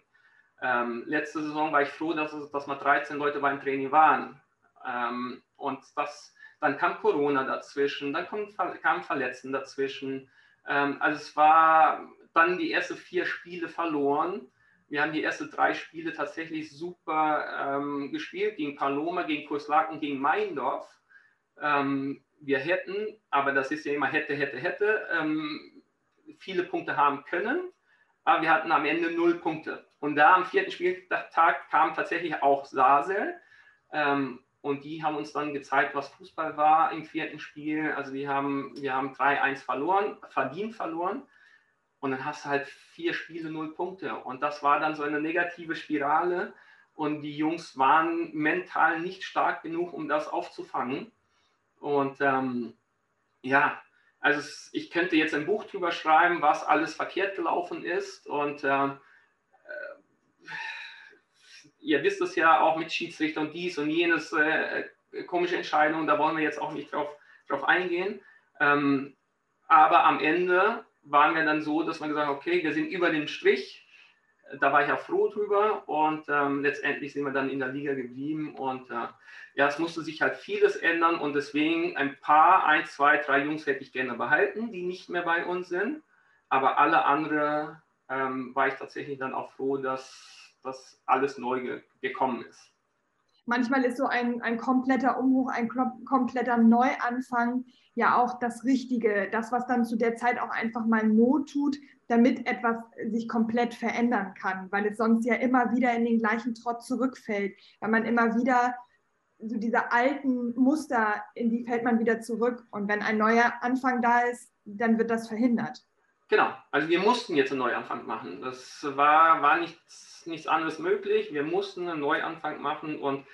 Ähm, 0.62 1.04
letzte 1.06 1.42
Saison 1.42 1.72
war 1.72 1.82
ich 1.82 1.88
froh, 1.88 2.12
dass, 2.12 2.32
dass 2.50 2.66
mal 2.66 2.76
13 2.76 3.16
Leute 3.16 3.40
beim 3.40 3.60
Training 3.60 3.92
waren. 3.92 4.40
Ähm, 4.86 5.42
und 5.56 5.80
das, 5.96 6.34
dann 6.60 6.78
kam 6.78 6.98
Corona 6.98 7.44
dazwischen, 7.44 8.12
dann 8.12 8.26
kam, 8.26 8.48
kam 8.82 9.02
Verletzten 9.02 9.52
dazwischen. 9.52 10.30
Ähm, 10.66 10.96
also 11.00 11.20
es 11.20 11.36
war 11.36 12.10
dann 12.34 12.58
die 12.58 12.72
ersten 12.72 12.96
vier 12.96 13.26
Spiele 13.26 13.68
verloren. 13.68 14.50
Wir 14.88 15.02
haben 15.02 15.12
die 15.12 15.22
ersten 15.22 15.50
drei 15.50 15.74
Spiele 15.74 16.12
tatsächlich 16.12 16.72
super 16.72 17.76
ähm, 17.76 18.10
gespielt, 18.10 18.56
gegen 18.56 18.76
Paloma, 18.76 19.22
gegen 19.22 19.46
Kurslaken, 19.46 20.00
gegen 20.00 20.18
Meindorf. 20.18 20.88
Ähm, 21.60 22.24
wir 22.40 22.58
hätten, 22.58 23.18
aber 23.30 23.52
das 23.52 23.70
ist 23.70 23.84
ja 23.84 23.92
immer 23.92 24.06
hätte, 24.06 24.34
hätte, 24.34 24.58
hätte, 24.58 25.06
ähm, 25.12 25.82
viele 26.38 26.64
Punkte 26.64 26.96
haben 26.96 27.24
können 27.24 27.72
aber 28.28 28.42
wir 28.42 28.50
hatten 28.50 28.72
am 28.72 28.84
Ende 28.84 29.10
null 29.10 29.36
Punkte. 29.40 29.87
Und 30.00 30.16
da 30.16 30.34
am 30.34 30.46
vierten 30.46 30.70
Spieltag 30.70 31.68
kam 31.70 31.94
tatsächlich 31.94 32.42
auch 32.42 32.64
Sasel. 32.64 33.34
Ähm, 33.92 34.40
und 34.60 34.84
die 34.84 35.02
haben 35.02 35.16
uns 35.16 35.32
dann 35.32 35.54
gezeigt, 35.54 35.94
was 35.94 36.08
Fußball 36.08 36.56
war 36.56 36.92
im 36.92 37.04
vierten 37.04 37.38
Spiel. 37.38 37.92
Also 37.92 38.12
wir 38.12 38.28
haben, 38.28 38.72
wir 38.76 38.94
haben 38.94 39.14
3-1 39.14 39.58
verloren, 39.58 40.16
verdient 40.28 40.74
verloren. 40.74 41.22
Und 42.00 42.12
dann 42.12 42.24
hast 42.24 42.44
du 42.44 42.50
halt 42.50 42.66
vier 42.66 43.14
Spiele, 43.14 43.50
null 43.50 43.74
Punkte. 43.74 44.14
Und 44.14 44.42
das 44.42 44.62
war 44.62 44.78
dann 44.78 44.94
so 44.94 45.02
eine 45.02 45.20
negative 45.20 45.74
Spirale. 45.74 46.52
Und 46.94 47.22
die 47.22 47.36
Jungs 47.36 47.78
waren 47.78 48.32
mental 48.34 49.00
nicht 49.00 49.24
stark 49.24 49.62
genug, 49.62 49.92
um 49.92 50.08
das 50.08 50.28
aufzufangen. 50.28 51.12
Und 51.80 52.20
ähm, 52.20 52.74
ja, 53.42 53.80
also 54.20 54.40
ich 54.72 54.90
könnte 54.90 55.16
jetzt 55.16 55.34
ein 55.34 55.46
Buch 55.46 55.64
drüber 55.64 55.92
schreiben, 55.92 56.42
was 56.42 56.64
alles 56.64 56.94
verkehrt 56.94 57.36
gelaufen 57.36 57.84
ist. 57.84 58.26
Und 58.26 58.64
ähm, 58.64 58.92
äh, 58.92 59.07
ihr 61.80 62.02
wisst 62.02 62.20
es 62.20 62.34
ja 62.34 62.60
auch 62.60 62.76
mit 62.76 62.92
Schiedsrichter 62.92 63.40
und 63.40 63.54
dies 63.54 63.78
und 63.78 63.90
jenes, 63.90 64.32
äh, 64.32 64.84
komische 65.26 65.56
Entscheidungen, 65.56 66.06
da 66.06 66.18
wollen 66.18 66.36
wir 66.36 66.44
jetzt 66.44 66.60
auch 66.60 66.72
nicht 66.72 66.92
drauf, 66.92 67.08
drauf 67.48 67.64
eingehen. 67.64 68.20
Ähm, 68.60 69.16
aber 69.68 70.04
am 70.04 70.20
Ende 70.20 70.84
waren 71.02 71.34
wir 71.34 71.44
dann 71.44 71.62
so, 71.62 71.82
dass 71.82 72.00
wir 72.00 72.08
gesagt 72.08 72.26
haben, 72.26 72.36
okay, 72.36 72.62
wir 72.62 72.72
sind 72.72 72.86
über 72.86 73.10
den 73.10 73.28
Strich. 73.28 73.84
da 74.60 74.72
war 74.72 74.84
ich 74.84 74.90
auch 74.90 75.00
froh 75.00 75.28
drüber 75.28 75.86
und 75.86 76.24
ähm, 76.28 76.62
letztendlich 76.62 77.12
sind 77.12 77.24
wir 77.24 77.32
dann 77.32 77.50
in 77.50 77.58
der 77.58 77.68
Liga 77.68 77.92
geblieben 77.92 78.54
und 78.54 78.90
äh, 78.90 79.08
ja, 79.54 79.66
es 79.66 79.78
musste 79.78 80.02
sich 80.02 80.22
halt 80.22 80.36
vieles 80.36 80.76
ändern 80.76 81.18
und 81.18 81.34
deswegen 81.34 81.96
ein 81.98 82.16
paar, 82.20 82.64
ein, 82.64 82.86
zwei, 82.86 83.18
drei 83.18 83.44
Jungs 83.44 83.66
hätte 83.66 83.82
ich 83.82 83.92
gerne 83.92 84.14
behalten, 84.14 84.72
die 84.72 84.82
nicht 84.82 85.10
mehr 85.10 85.22
bei 85.22 85.44
uns 85.44 85.68
sind, 85.68 86.02
aber 86.48 86.78
alle 86.78 87.04
andere 87.04 87.82
ähm, 88.08 88.54
war 88.54 88.68
ich 88.68 88.74
tatsächlich 88.74 89.18
dann 89.18 89.34
auch 89.34 89.52
froh, 89.52 89.76
dass 89.76 90.37
das 90.62 91.00
alles 91.06 91.38
neu 91.38 91.60
ge 91.60 91.82
gekommen 92.00 92.44
ist. 92.48 92.72
Manchmal 93.46 93.84
ist 93.84 93.96
so 93.96 94.06
ein, 94.06 94.42
ein 94.42 94.58
kompletter 94.58 95.18
Umbruch, 95.18 95.50
ein 95.50 95.68
kompletter 96.04 96.58
Neuanfang 96.58 97.64
ja 97.94 98.16
auch 98.16 98.38
das 98.38 98.64
Richtige, 98.64 99.28
das, 99.32 99.50
was 99.50 99.66
dann 99.66 99.84
zu 99.84 99.96
der 99.96 100.16
Zeit 100.16 100.38
auch 100.38 100.50
einfach 100.50 100.86
mal 100.86 101.06
Not 101.06 101.50
tut, 101.50 101.76
damit 102.06 102.46
etwas 102.46 102.76
sich 103.10 103.28
komplett 103.28 103.74
verändern 103.74 104.34
kann, 104.34 104.70
weil 104.70 104.86
es 104.86 104.98
sonst 104.98 105.24
ja 105.24 105.34
immer 105.34 105.72
wieder 105.74 105.94
in 105.94 106.04
den 106.04 106.18
gleichen 106.18 106.54
Trott 106.54 106.84
zurückfällt, 106.84 107.56
weil 107.80 107.90
man 107.90 108.04
immer 108.04 108.36
wieder 108.36 108.74
so 109.40 109.56
diese 109.56 109.92
alten 109.92 110.54
Muster, 110.54 111.22
in 111.34 111.50
die 111.50 111.64
fällt 111.64 111.84
man 111.84 111.98
wieder 111.98 112.20
zurück. 112.20 112.66
Und 112.70 112.88
wenn 112.88 113.02
ein 113.02 113.18
neuer 113.18 113.52
Anfang 113.60 114.02
da 114.02 114.20
ist, 114.20 114.52
dann 114.64 114.98
wird 114.98 115.10
das 115.10 115.28
verhindert. 115.28 115.84
Genau, 116.28 116.52
also 116.70 116.88
wir 116.88 117.00
mussten 117.00 117.36
jetzt 117.36 117.52
einen 117.52 117.60
Neuanfang 117.60 118.06
machen. 118.06 118.42
Das 118.42 118.84
war, 118.84 119.40
war 119.40 119.58
nichts, 119.60 120.17
nichts 120.28 120.46
anderes 120.46 120.78
möglich. 120.78 121.32
Wir 121.32 121.42
mussten 121.42 121.88
einen 121.88 122.00
Neuanfang 122.00 122.62
machen 122.62 122.98
und 123.00 123.26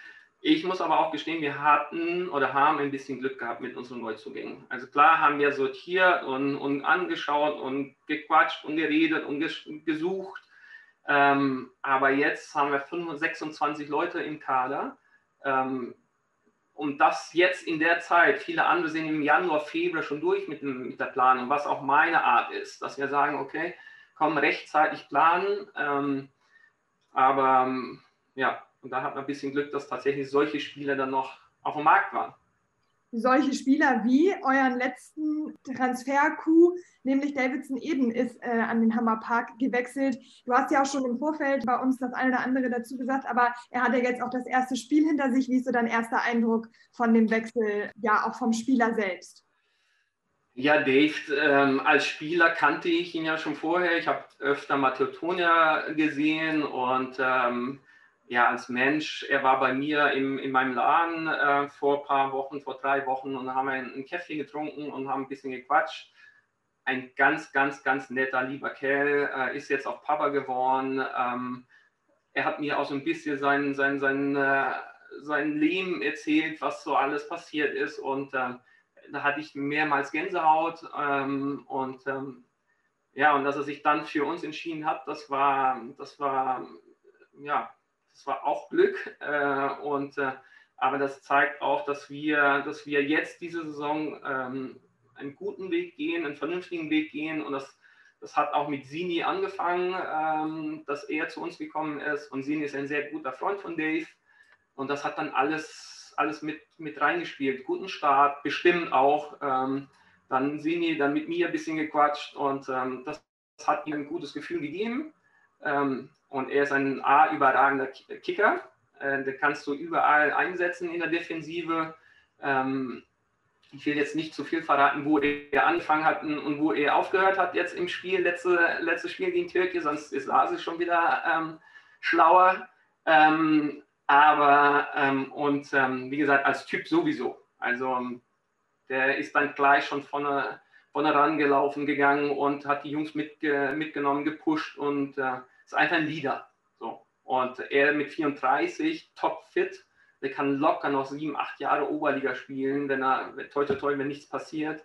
ich 0.46 0.62
muss 0.62 0.82
aber 0.82 1.00
auch 1.00 1.10
gestehen, 1.10 1.40
wir 1.40 1.62
hatten 1.62 2.28
oder 2.28 2.52
haben 2.52 2.78
ein 2.78 2.90
bisschen 2.90 3.18
Glück 3.20 3.38
gehabt 3.38 3.62
mit 3.62 3.76
unseren 3.76 4.02
Neuzugängen. 4.02 4.66
Also 4.68 4.86
klar 4.86 5.18
haben 5.18 5.38
wir 5.38 5.52
sortiert 5.52 6.22
und, 6.24 6.56
und 6.56 6.84
angeschaut 6.84 7.58
und 7.58 7.96
gequatscht 8.06 8.64
und 8.64 8.76
geredet 8.76 9.24
und 9.24 9.40
ges 9.40 9.66
gesucht. 9.86 10.42
Ähm, 11.06 11.70
aber 11.80 12.10
jetzt 12.10 12.54
haben 12.54 12.72
wir 12.72 13.16
26 13.16 13.88
Leute 13.88 14.20
im 14.20 14.38
Kader. 14.38 14.98
Ähm, 15.44 15.94
und 16.74 16.98
das 16.98 17.32
jetzt 17.32 17.66
in 17.66 17.78
der 17.78 18.00
Zeit, 18.00 18.42
viele 18.42 18.66
andere 18.66 18.90
sind 18.90 19.06
im 19.06 19.22
Januar, 19.22 19.60
Februar 19.60 20.02
schon 20.02 20.20
durch 20.20 20.46
mit, 20.48 20.60
dem, 20.60 20.88
mit 20.88 21.00
der 21.00 21.06
Planung, 21.06 21.48
was 21.48 21.66
auch 21.66 21.80
meine 21.80 22.22
Art 22.22 22.52
ist, 22.52 22.82
dass 22.82 22.98
wir 22.98 23.08
sagen, 23.08 23.38
okay, 23.38 23.74
komm 24.14 24.36
rechtzeitig 24.36 25.08
planen. 25.08 25.68
Ähm, 25.76 26.28
aber 27.14 27.74
ja, 28.34 28.62
und 28.82 28.90
da 28.90 29.02
hat 29.02 29.14
man 29.14 29.24
ein 29.24 29.26
bisschen 29.26 29.52
Glück, 29.52 29.70
dass 29.70 29.88
tatsächlich 29.88 30.30
solche 30.30 30.60
Spieler 30.60 30.94
dann 30.96 31.10
noch 31.10 31.38
auf 31.62 31.74
dem 31.74 31.84
Markt 31.84 32.12
waren. 32.12 32.34
Solche 33.16 33.54
Spieler 33.54 34.02
wie 34.04 34.34
euren 34.42 34.76
letzten 34.76 35.54
Transfer-Coup, 35.62 36.76
nämlich 37.04 37.32
Davidson 37.32 37.78
Eden, 37.80 38.10
ist 38.10 38.36
äh, 38.42 38.48
an 38.48 38.80
den 38.80 38.96
Hammerpark 38.96 39.56
gewechselt. 39.60 40.18
Du 40.44 40.52
hast 40.52 40.72
ja 40.72 40.82
auch 40.82 40.86
schon 40.86 41.04
im 41.04 41.16
Vorfeld 41.16 41.64
bei 41.64 41.78
uns 41.78 41.96
das 41.98 42.12
eine 42.12 42.30
oder 42.30 42.40
andere 42.40 42.70
dazu 42.70 42.96
gesagt, 42.96 43.24
aber 43.26 43.54
er 43.70 43.84
hat 43.84 43.92
ja 43.92 44.00
jetzt 44.00 44.20
auch 44.20 44.30
das 44.30 44.46
erste 44.46 44.74
Spiel 44.74 45.06
hinter 45.06 45.32
sich. 45.32 45.48
Wie 45.48 45.58
ist 45.58 45.66
so 45.66 45.70
dein 45.70 45.86
erster 45.86 46.22
Eindruck 46.22 46.68
von 46.90 47.14
dem 47.14 47.30
Wechsel, 47.30 47.92
ja 47.94 48.26
auch 48.26 48.34
vom 48.34 48.52
Spieler 48.52 48.94
selbst? 48.96 49.43
Ja, 50.56 50.78
Dave, 50.78 51.34
ähm, 51.34 51.80
als 51.80 52.06
Spieler 52.06 52.48
kannte 52.48 52.88
ich 52.88 53.12
ihn 53.16 53.24
ja 53.24 53.38
schon 53.38 53.56
vorher. 53.56 53.98
Ich 53.98 54.06
habe 54.06 54.24
öfter 54.38 54.76
mal 54.76 54.92
Teutonia 54.92 55.90
gesehen 55.94 56.62
und 56.62 57.16
ähm, 57.18 57.80
ja, 58.28 58.48
als 58.50 58.68
Mensch, 58.68 59.24
er 59.28 59.42
war 59.42 59.58
bei 59.58 59.72
mir 59.72 60.12
im, 60.12 60.38
in 60.38 60.52
meinem 60.52 60.74
Laden 60.74 61.26
äh, 61.26 61.68
vor 61.70 61.98
ein 62.02 62.06
paar 62.06 62.32
Wochen, 62.32 62.60
vor 62.60 62.78
drei 62.80 63.04
Wochen 63.04 63.34
und 63.34 63.52
haben 63.52 63.68
ein, 63.68 63.92
ein 63.96 64.04
Käffchen 64.06 64.38
getrunken 64.38 64.92
und 64.92 65.08
haben 65.08 65.24
ein 65.24 65.28
bisschen 65.28 65.50
gequatscht. 65.50 66.12
Ein 66.84 67.10
ganz, 67.16 67.50
ganz, 67.50 67.82
ganz 67.82 68.10
netter, 68.10 68.44
lieber 68.44 68.70
Kerl, 68.70 69.28
äh, 69.36 69.56
ist 69.56 69.68
jetzt 69.70 69.88
auch 69.88 70.04
Papa 70.04 70.28
geworden. 70.28 71.04
Ähm, 71.18 71.66
er 72.32 72.44
hat 72.44 72.60
mir 72.60 72.78
auch 72.78 72.86
so 72.86 72.94
ein 72.94 73.02
bisschen 73.02 73.38
sein, 73.38 73.74
sein, 73.74 73.98
sein, 73.98 74.36
äh, 74.36 74.70
sein 75.22 75.58
Leben 75.58 76.00
erzählt, 76.00 76.60
was 76.60 76.84
so 76.84 76.94
alles 76.94 77.28
passiert 77.28 77.74
ist 77.74 77.98
und 77.98 78.32
äh, 78.34 78.54
da 79.12 79.22
hatte 79.22 79.40
ich 79.40 79.54
mehrmals 79.54 80.10
Gänsehaut 80.12 80.80
ähm, 80.98 81.64
und 81.66 82.06
ähm, 82.06 82.44
ja, 83.14 83.36
und 83.36 83.44
dass 83.44 83.56
er 83.56 83.62
sich 83.62 83.82
dann 83.82 84.04
für 84.04 84.24
uns 84.24 84.42
entschieden 84.42 84.86
hat, 84.86 85.06
das 85.06 85.30
war, 85.30 85.80
das 85.98 86.18
war, 86.18 86.66
ja, 87.40 87.72
das 88.10 88.26
war 88.26 88.44
auch 88.44 88.68
Glück. 88.70 89.16
Äh, 89.20 89.68
und, 89.82 90.18
äh, 90.18 90.32
aber 90.76 90.98
das 90.98 91.22
zeigt 91.22 91.62
auch, 91.62 91.84
dass 91.84 92.10
wir, 92.10 92.62
dass 92.62 92.86
wir 92.86 93.04
jetzt 93.04 93.40
diese 93.40 93.64
Saison 93.64 94.20
ähm, 94.24 94.80
einen 95.14 95.36
guten 95.36 95.70
Weg 95.70 95.96
gehen, 95.96 96.26
einen 96.26 96.36
vernünftigen 96.36 96.90
Weg 96.90 97.12
gehen. 97.12 97.42
Und 97.44 97.52
das, 97.52 97.78
das 98.20 98.36
hat 98.36 98.52
auch 98.52 98.68
mit 98.68 98.84
Sini 98.84 99.22
angefangen, 99.22 99.94
ähm, 99.94 100.84
dass 100.86 101.04
er 101.04 101.28
zu 101.28 101.40
uns 101.40 101.58
gekommen 101.58 102.00
ist. 102.00 102.32
Und 102.32 102.42
Sini 102.42 102.64
ist 102.64 102.74
ein 102.74 102.88
sehr 102.88 103.10
guter 103.10 103.32
Freund 103.32 103.60
von 103.60 103.76
Dave. 103.76 104.06
Und 104.74 104.88
das 104.88 105.04
hat 105.04 105.18
dann 105.18 105.30
alles, 105.30 105.93
alles 106.18 106.42
mit, 106.42 106.60
mit 106.78 107.00
reingespielt. 107.00 107.64
Guten 107.64 107.88
Start, 107.88 108.42
bestimmt 108.42 108.92
auch. 108.92 109.36
Ähm, 109.42 109.88
dann 110.28 110.60
Sini, 110.60 110.96
dann 110.96 111.12
mit 111.12 111.28
mir 111.28 111.46
ein 111.46 111.52
bisschen 111.52 111.76
gequatscht 111.76 112.34
und 112.34 112.68
ähm, 112.68 113.02
das, 113.04 113.22
das, 113.56 113.68
hat 113.68 113.86
ihm 113.86 113.94
ein 113.94 114.06
gutes 114.06 114.34
Gefühl 114.34 114.60
gegeben. 114.60 115.12
Ähm, 115.62 116.10
und 116.28 116.50
er 116.50 116.64
ist 116.64 116.72
ein 116.72 117.04
A, 117.04 117.32
überragender 117.32 117.86
Kicker. 117.86 118.60
Äh, 118.98 119.22
den 119.22 119.38
kannst 119.38 119.66
du 119.66 119.74
überall 119.74 120.32
einsetzen 120.32 120.92
in 120.92 121.00
der 121.00 121.08
Defensive. 121.08 121.94
Ähm, 122.42 123.04
ich 123.72 123.86
will 123.86 123.96
jetzt 123.96 124.16
nicht 124.16 124.34
zu 124.34 124.44
viel 124.44 124.62
verraten, 124.62 125.04
wo 125.04 125.18
er 125.18 125.66
angefangen 125.66 126.04
hat 126.04 126.22
und 126.22 126.60
wo 126.60 126.72
er 126.72 126.96
aufgehört 126.96 127.38
hat 127.38 127.54
jetzt 127.54 127.74
im 127.74 127.88
Spiel, 127.88 128.20
letzte, 128.20 128.78
letztes 128.80 129.12
Spiel 129.12 129.32
gegen 129.32 129.48
Türkei, 129.48 129.80
sonst 129.80 130.12
ist 130.12 130.26
Lasi 130.26 130.58
schon 130.58 130.78
wieder 130.78 131.22
ähm, 131.32 131.58
schlauer. 132.00 132.68
Ähm, 133.06 133.82
aber, 134.06 134.88
ähm, 134.94 135.32
und 135.32 135.72
ähm, 135.72 136.10
wie 136.10 136.18
gesagt, 136.18 136.44
als 136.44 136.66
Typ 136.66 136.86
sowieso. 136.86 137.38
Also, 137.58 138.20
der 138.88 139.16
ist 139.16 139.34
dann 139.34 139.54
gleich 139.54 139.86
schon 139.86 140.02
vorne, 140.02 140.60
vorne 140.92 141.14
rangelaufen 141.14 141.86
gegangen 141.86 142.30
und 142.30 142.66
hat 142.66 142.84
die 142.84 142.90
Jungs 142.90 143.14
mitge 143.14 143.72
mitgenommen, 143.74 144.24
gepusht 144.24 144.76
und 144.76 145.16
äh, 145.16 145.38
ist 145.64 145.74
einfach 145.74 145.96
ein 145.96 146.06
Leader. 146.06 146.48
So. 146.78 147.06
Und 147.22 147.58
er 147.70 147.92
mit 147.92 148.10
34, 148.10 149.12
top 149.16 149.44
fit, 149.46 149.86
der 150.20 150.30
kann 150.30 150.58
locker 150.58 150.90
noch 150.90 151.06
sieben, 151.06 151.36
acht 151.36 151.58
Jahre 151.60 151.90
Oberliga 151.90 152.34
spielen, 152.34 152.88
wenn 152.88 153.02
er, 153.02 153.34
toi, 153.50 153.64
toi, 153.64 153.74
toi, 153.74 153.98
wenn 153.98 154.08
nichts 154.08 154.28
passiert. 154.28 154.84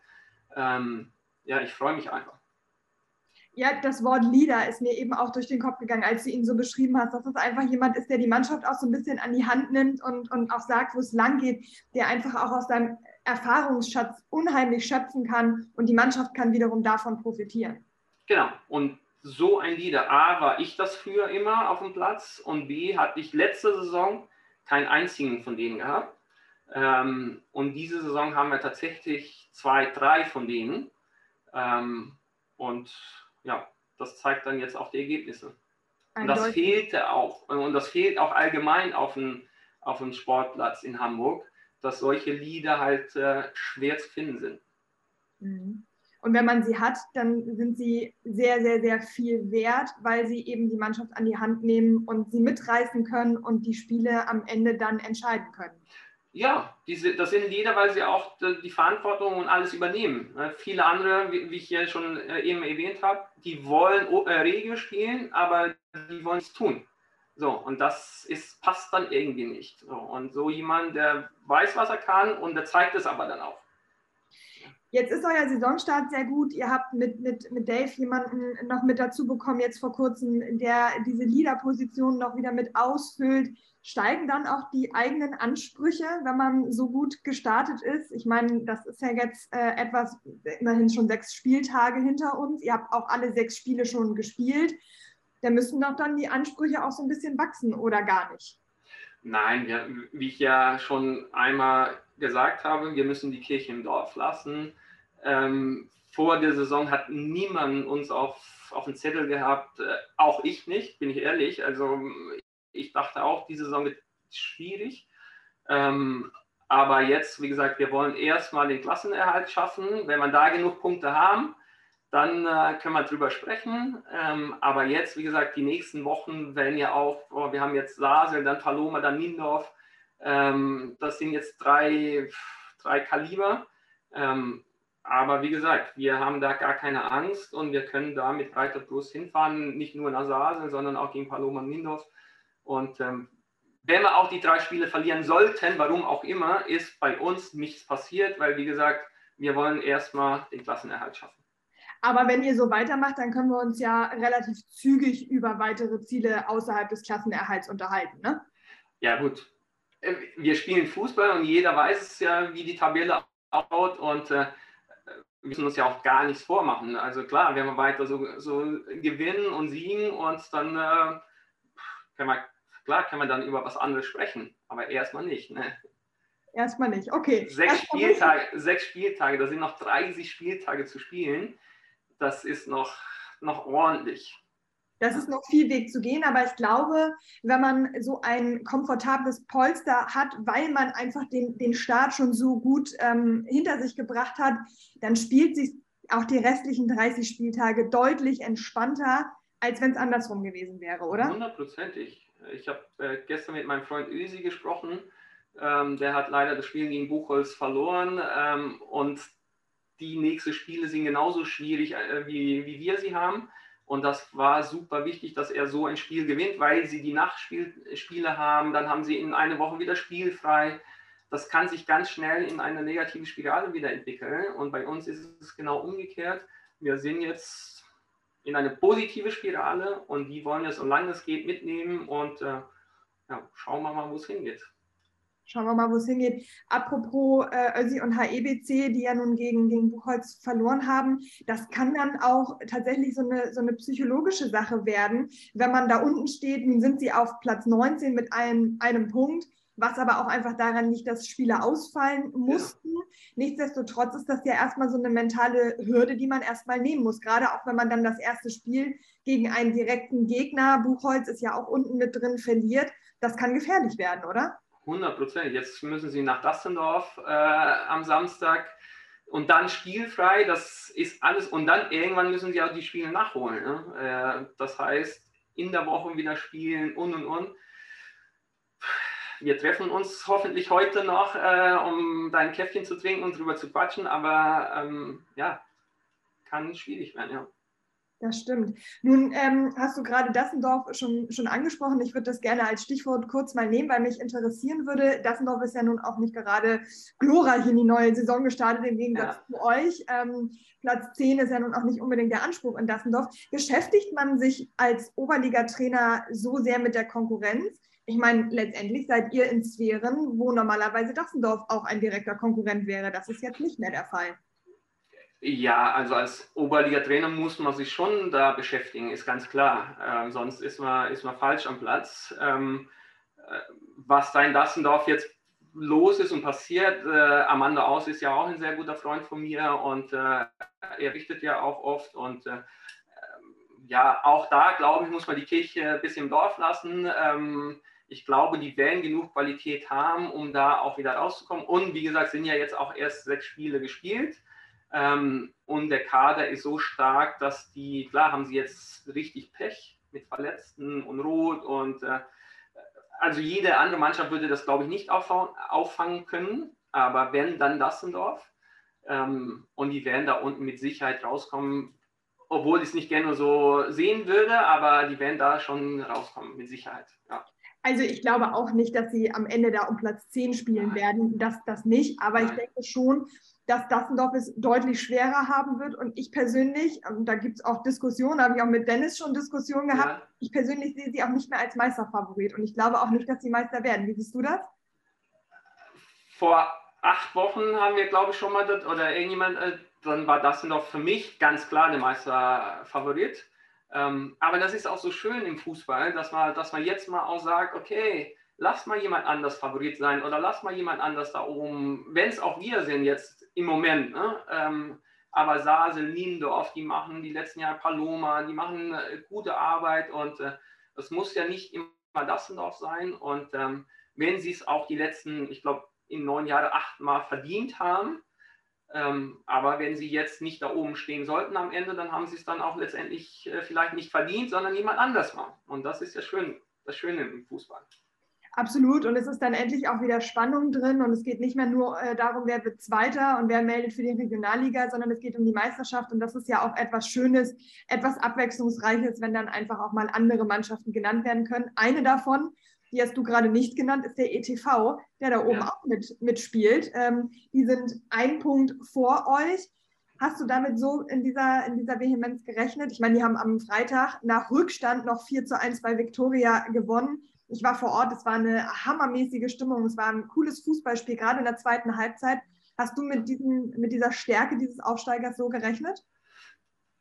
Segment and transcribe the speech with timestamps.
[0.56, 1.12] Ähm,
[1.44, 2.39] ja, ich freue mich einfach.
[3.54, 6.46] Ja, das Wort Leader ist mir eben auch durch den Kopf gegangen, als du ihn
[6.46, 9.20] so beschrieben hast, dass es einfach jemand ist, der die Mannschaft auch so ein bisschen
[9.20, 12.52] an die Hand nimmt und, und auch sagt, wo es lang geht, der einfach auch
[12.52, 17.84] aus seinem Erfahrungsschatz unheimlich schöpfen kann und die Mannschaft kann wiederum davon profitieren.
[18.28, 20.10] Genau, und so ein Leader.
[20.10, 24.28] A, war ich das früher immer auf dem Platz und B, hatte ich letzte Saison
[24.66, 26.16] keinen einzigen von denen gehabt.
[26.74, 30.92] Ähm, und diese Saison haben wir tatsächlich zwei, drei von denen.
[31.54, 32.18] Ähm,
[32.56, 32.94] und
[33.44, 33.68] ja,
[33.98, 35.56] das zeigt dann jetzt auch die Ergebnisse.
[36.16, 37.48] Und das fehlte auch.
[37.48, 39.48] Und das fehlt auch allgemein auf dem,
[39.82, 41.46] auf dem Sportplatz in Hamburg,
[41.82, 44.62] dass solche Lieder halt äh, schwer zu finden sind.
[45.40, 45.86] Mhm.
[46.22, 50.46] Und wenn man sie hat, dann sind sie sehr, sehr, sehr viel wert, weil sie
[50.46, 54.44] eben die Mannschaft an die Hand nehmen und sie mitreißen können und die Spiele am
[54.46, 55.80] Ende dann entscheiden können.
[56.32, 60.34] Ja, diese, das sind Lieder, weil sie auch die Verantwortung und alles übernehmen.
[60.36, 64.76] Ne, viele andere, wie, ich hier schon äh, eben erwähnt habe, die wollen äh, Regio
[64.76, 65.74] spielen, aber
[66.10, 66.86] die wollen es tun.
[67.36, 69.80] So, und das ist, passt dann irgendwie nicht.
[69.80, 73.40] So, und so jemand, der weiß, was er kann und der zeigt es aber dann
[73.40, 73.59] auch.
[74.92, 76.52] Jetzt ist euer Saisonstart sehr gut.
[76.52, 80.90] Ihr habt mit, mit, mit Dave jemanden noch mit dazu bekommen, jetzt vor kurzem, der
[81.06, 83.56] diese Leader-Position noch wieder mit ausfüllt.
[83.84, 88.12] Steigen dann auch die eigenen Ansprüche, wenn man so gut gestartet ist?
[88.12, 90.18] Ich meine, das ist ja jetzt äh, etwas,
[90.60, 92.62] immerhin schon sechs Spieltage hinter uns.
[92.64, 94.74] Ihr habt auch alle sechs Spiele schon gespielt.
[95.42, 98.59] da müssen doch dann die Ansprüche auch so ein bisschen wachsen oder gar nicht.
[99.22, 104.16] Nein, wir, wie ich ja schon einmal gesagt habe, wir müssen die Kirche im Dorf
[104.16, 104.74] lassen.
[105.24, 110.68] Ähm, vor der Saison hat niemand uns auf, auf den Zettel gehabt, äh, auch ich
[110.68, 111.64] nicht, bin ich ehrlich.
[111.64, 112.00] Also
[112.72, 115.08] ich dachte auch, die Saison wird schwierig.
[115.68, 116.32] Ähm,
[116.68, 120.08] aber jetzt, wie gesagt, wir wollen erstmal den Klassenerhalt schaffen.
[120.08, 121.56] Wenn wir da genug Punkte haben,
[122.12, 124.04] dann äh, können wir drüber sprechen.
[124.12, 127.98] Ähm, aber jetzt, wie gesagt, die nächsten Wochen werden ja auch, oh, wir haben jetzt
[127.98, 129.72] Sasel, dann Paloma, dann Niendorf.
[130.22, 132.30] Ähm, das sind jetzt drei,
[132.82, 133.68] drei Kaliber.
[134.14, 134.66] Ähm,
[135.04, 138.80] aber wie gesagt, wir haben da gar keine Angst und wir können da mit breiter
[138.80, 142.06] Brust hinfahren, nicht nur nach Sasel, sondern auch gegen Paloma und Niendorf.
[142.64, 143.30] Und ähm,
[143.84, 147.86] wenn wir auch die drei Spiele verlieren sollten, warum auch immer, ist bei uns nichts
[147.88, 149.04] passiert, weil wie gesagt,
[149.38, 151.39] wir wollen erstmal den Klassenerhalt schaffen.
[152.02, 156.48] Aber wenn ihr so weitermacht, dann können wir uns ja relativ zügig über weitere Ziele
[156.48, 158.42] außerhalb des Klassenerhalts unterhalten, ne?
[159.02, 159.46] Ja, gut.
[160.02, 164.48] Äh, wir spielen Fußball und jeder weiß es ja, wie die Tabelle ausschaut und äh,
[165.42, 166.96] wir müssen uns ja auch gar nichts vormachen.
[166.96, 168.60] Also klar, wenn wir weiter so, so
[169.02, 171.20] gewinnen und siegen und dann äh,
[172.16, 172.46] können wir
[172.90, 175.52] Klar kann man dann über was anderes sprechen, aber erstmal nicht.
[175.52, 175.78] Ne?
[176.54, 177.48] Erstmal nicht, okay.
[177.48, 181.60] Sechs Spieltage, sechs Spieltage, da sind noch 30 Spieltage zu spielen.
[182.20, 182.96] Das ist noch,
[183.42, 184.38] noch ordentlich.
[185.00, 189.46] Das ist noch viel Weg zu gehen, aber ich glaube, wenn man so ein komfortables
[189.48, 194.38] Polster hat, weil man einfach den, den Start schon so gut ähm, hinter sich gebracht
[194.38, 194.56] hat,
[195.00, 195.74] dann spielt sich
[196.10, 201.30] auch die restlichen 30 Spieltage deutlich entspannter, als wenn es andersrum gewesen wäre, oder?
[201.30, 202.30] Hundertprozentig.
[202.54, 205.00] Ich habe äh, gestern mit meinem Freund Ösi gesprochen.
[205.60, 208.22] Ähm, der hat leider das Spiel gegen Buchholz verloren.
[208.38, 209.22] Ähm, und
[210.00, 213.50] die nächsten Spiele sind genauso schwierig, äh, wie, wie wir sie haben.
[213.86, 218.38] Und das war super wichtig, dass er so ein Spiel gewinnt, weil sie die Nachtspiele
[218.38, 218.72] haben.
[218.72, 220.80] Dann haben sie in einer Woche wieder spielfrei.
[221.32, 224.54] Das kann sich ganz schnell in eine negative Spirale wieder entwickeln.
[224.56, 226.44] Und bei uns ist es genau umgekehrt.
[226.80, 227.84] Wir sind jetzt
[228.44, 232.62] in eine positive Spirale und die wollen wir, solange es geht, mitnehmen und äh,
[233.30, 234.62] ja, schauen wir mal, wo es hingeht.
[235.52, 236.48] Schauen wir mal, wo es hingeht.
[236.68, 241.96] Apropos äh, Ösi und HEBC, die ja nun gegen, gegen Buchholz verloren haben, das kann
[241.96, 245.30] dann auch tatsächlich so eine, so eine psychologische Sache werden.
[245.56, 249.48] Wenn man da unten steht, nun sind sie auf Platz 19 mit einem, einem Punkt
[249.82, 252.90] was aber auch einfach daran liegt, dass Spieler ausfallen mussten.
[252.90, 253.02] Ja.
[253.36, 257.22] Nichtsdestotrotz ist das ja erstmal so eine mentale Hürde, die man erstmal nehmen muss.
[257.22, 261.56] Gerade auch wenn man dann das erste Spiel gegen einen direkten Gegner, Buchholz ist ja
[261.56, 262.92] auch unten mit drin, verliert.
[263.22, 264.60] Das kann gefährlich werden, oder?
[264.90, 265.54] 100 Prozent.
[265.54, 268.70] Jetzt müssen sie nach Dassendorf äh, am Samstag
[269.26, 270.44] und dann spielfrei.
[270.44, 271.48] Das ist alles.
[271.48, 273.64] Und dann irgendwann müssen sie auch die Spiele nachholen.
[273.64, 274.46] Ne?
[274.50, 275.24] Äh, das heißt,
[275.56, 277.56] in der Woche wieder spielen und und und
[279.42, 283.72] wir treffen uns hoffentlich heute noch, äh, um dein Käffchen zu trinken und drüber zu
[283.72, 285.62] quatschen, aber ähm, ja,
[286.46, 287.48] kann schwierig werden, ja.
[288.22, 288.78] Das stimmt.
[289.02, 292.02] Nun ähm, hast du gerade Dassendorf schon, schon angesprochen.
[292.02, 295.22] Ich würde das gerne als Stichwort kurz mal nehmen, weil mich interessieren würde.
[295.24, 296.82] Dassendorf ist ja nun auch nicht gerade
[297.20, 299.44] glorreich in die neue Saison gestartet, im Gegensatz ja.
[299.48, 300.06] zu euch.
[300.10, 300.52] Ähm,
[300.82, 303.28] Platz 10 ist ja nun auch nicht unbedingt der Anspruch in Dassendorf.
[303.52, 307.80] Beschäftigt man sich als Oberligatrainer so sehr mit der Konkurrenz?
[308.10, 313.12] ich meine, letztendlich seid ihr in Sphären, wo normalerweise Dassendorf auch ein direkter Konkurrent wäre.
[313.12, 314.36] Das ist jetzt nicht mehr der Fall.
[315.42, 319.98] Ja, also als Oberliga-Trainer muss man sich schon da beschäftigen, ist ganz klar.
[320.06, 322.36] Ähm, sonst ist man, ist man falsch am Platz.
[322.42, 322.90] Ähm,
[323.38, 323.60] äh,
[323.96, 325.34] was da in Dassendorf jetzt
[325.74, 329.40] los ist und passiert, äh, Amanda Aus ist ja auch ein sehr guter Freund von
[329.40, 332.64] mir und äh, er richtet ja auch oft und äh, ähm,
[333.88, 337.10] ja, auch da, glaube ich, muss man die Kirche ein bisschen im Dorf lassen.
[337.18, 341.64] Ähm, ich glaube, die werden genug Qualität haben, um da auch wieder rauszukommen.
[341.64, 344.36] Und wie gesagt, sind ja jetzt auch erst sechs Spiele gespielt.
[344.92, 349.98] Ähm, und der Kader ist so stark, dass die, klar, haben sie jetzt richtig Pech
[350.12, 352.20] mit Verletzten und Rot und äh,
[353.20, 356.76] also jede andere Mannschaft würde das, glaube ich, nicht auffangen können.
[356.92, 358.50] Aber wenn, dann Dassendorf.
[359.08, 362.00] Ähm, und die werden da unten mit Sicherheit rauskommen,
[362.48, 366.70] obwohl ich es nicht gerne so sehen würde, aber die werden da schon rauskommen, mit
[366.70, 367.08] Sicherheit.
[367.30, 367.46] Ja.
[367.82, 371.38] Also ich glaube auch nicht, dass sie am Ende da um Platz 10 spielen werden.
[371.38, 372.22] Das, das nicht.
[372.22, 373.28] Aber ich denke schon,
[373.68, 375.96] dass Dassendorf es deutlich schwerer haben wird.
[375.96, 379.34] Und ich persönlich, und da gibt es auch Diskussionen, habe ich auch mit Dennis schon
[379.34, 380.28] Diskussionen gehabt, ja.
[380.40, 382.58] ich persönlich sehe sie auch nicht mehr als Meisterfavorit.
[382.58, 384.08] Und ich glaube auch nicht, dass sie Meister werden.
[384.08, 384.60] Wie siehst du das?
[386.38, 386.68] Vor
[387.02, 390.90] acht Wochen haben wir, glaube ich, schon mal, das, oder irgendjemand, äh, dann war Dassendorf
[390.90, 393.50] für mich ganz klar der Meisterfavorit.
[393.92, 397.26] Ähm, aber das ist auch so schön im Fußball, dass man, dass man jetzt mal
[397.26, 401.46] auch sagt, okay, lass mal jemand anders Favorit sein oder lass mal jemand anders da
[401.46, 404.12] oben, wenn es auch wir sind jetzt im Moment.
[404.12, 404.44] Ne?
[404.52, 405.00] Ähm,
[405.32, 410.40] aber Sasel, Niendorf, die machen die letzten Jahre Paloma, die machen äh, gute Arbeit und
[410.40, 410.54] äh,
[410.96, 413.14] es muss ja nicht immer Dassendorf sein.
[413.14, 417.80] Und ähm, wenn sie es auch die letzten, ich glaube, in neun Jahren achtmal verdient
[417.80, 418.22] haben,
[418.94, 422.36] ähm, aber wenn sie jetzt nicht da oben stehen sollten am Ende, dann haben sie
[422.36, 425.62] es dann auch letztendlich äh, vielleicht nicht verdient, sondern jemand anders war.
[425.68, 427.82] Und das ist ja schön, das Schöne im Fußball.
[428.54, 429.06] Absolut.
[429.06, 431.02] Und es ist dann endlich auch wieder Spannung drin.
[431.02, 434.02] Und es geht nicht mehr nur äh, darum, wer wird Zweiter und wer meldet für
[434.02, 436.12] die Regionalliga, sondern es geht um die Meisterschaft.
[436.12, 437.56] Und das ist ja auch etwas Schönes,
[437.88, 441.70] etwas Abwechslungsreiches, wenn dann einfach auch mal andere Mannschaften genannt werden können.
[441.76, 442.50] Eine davon,
[442.92, 445.68] die hast du gerade nicht genannt, ist der ETV, der da oben ja.
[445.68, 446.92] auch mit, mitspielt.
[446.94, 449.70] Ähm, die sind ein Punkt vor euch.
[450.20, 452.92] Hast du damit so in dieser, in dieser Vehemenz gerechnet?
[452.92, 457.24] Ich meine, die haben am Freitag nach Rückstand noch 4 zu 1 bei Viktoria gewonnen.
[457.48, 461.40] Ich war vor Ort, es war eine hammermäßige Stimmung, es war ein cooles Fußballspiel, gerade
[461.40, 462.40] in der zweiten Halbzeit.
[462.78, 466.00] Hast du mit, diesen, mit dieser Stärke dieses Aufsteigers so gerechnet?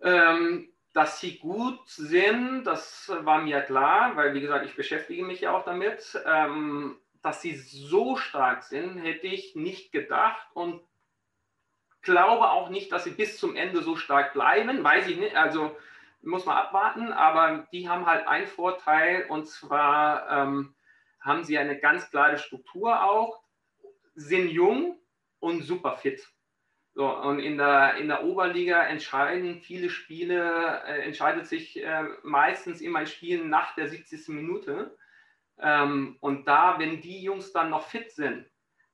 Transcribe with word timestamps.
Ähm, 0.01 0.69
dass 0.99 1.21
sie 1.21 1.39
gut 1.39 1.79
sind, 1.87 2.65
das 2.65 3.09
war 3.21 3.41
mir 3.41 3.61
klar, 3.61 4.17
weil 4.17 4.35
wie 4.35 4.41
gesagt, 4.41 4.67
ich 4.67 4.75
beschäftige 4.75 5.23
mich 5.23 5.43
ja 5.43 5.57
auch 5.57 5.65
damit. 5.65 6.21
Ähm, 6.27 6.99
dass 7.23 7.41
sie 7.41 7.55
so 7.55 8.17
stark 8.17 8.65
sind, 8.65 8.99
hätte 8.99 9.29
ich 9.29 9.55
nicht 9.55 9.93
gedacht 9.93 10.45
und 10.55 10.83
glaube 12.03 12.51
auch 12.51 12.69
nicht, 12.69 12.91
dass 12.91 13.05
sie 13.05 13.13
bis 13.13 13.39
zum 13.39 13.55
Ende 13.55 13.81
so 13.83 13.95
stark 13.95 14.33
bleiben. 14.33 14.83
Weiß 14.83 15.07
ich 15.07 15.19
nicht. 15.19 15.37
Also 15.37 15.77
muss 16.21 16.47
man 16.47 16.57
abwarten, 16.57 17.13
aber 17.13 17.69
die 17.71 17.89
haben 17.89 18.07
halt 18.07 18.27
einen 18.27 18.49
Vorteil 18.49 19.27
und 19.29 19.47
zwar 19.47 20.29
ähm, 20.29 20.75
haben 21.21 21.45
sie 21.45 21.59
eine 21.59 21.79
ganz 21.79 22.11
klare 22.11 22.39
Struktur 22.39 23.05
auch, 23.05 23.41
sind 24.17 24.49
jung 24.49 24.99
und 25.39 25.63
super 25.63 25.95
fit. 25.95 26.29
So, 26.99 27.07
und 27.07 27.39
in 27.39 27.59
der, 27.59 27.95
in 27.99 28.09
der 28.09 28.25
Oberliga 28.25 28.83
entscheiden 28.83 29.61
viele 29.61 29.89
Spiele, 29.89 30.83
äh, 30.85 31.03
entscheidet 31.03 31.47
sich 31.47 31.81
äh, 31.81 32.03
meistens 32.25 32.81
immer 32.81 32.99
ein 32.99 33.07
Spiel 33.07 33.45
nach 33.45 33.77
der 33.77 33.87
70. 33.87 34.31
Minute. 34.31 34.99
Ähm, 35.61 36.17
und 36.19 36.49
da, 36.49 36.81
wenn 36.81 37.01
die 37.01 37.23
Jungs 37.23 37.53
dann 37.53 37.71
noch 37.71 37.87
fit 37.87 38.11
sind, 38.11 38.51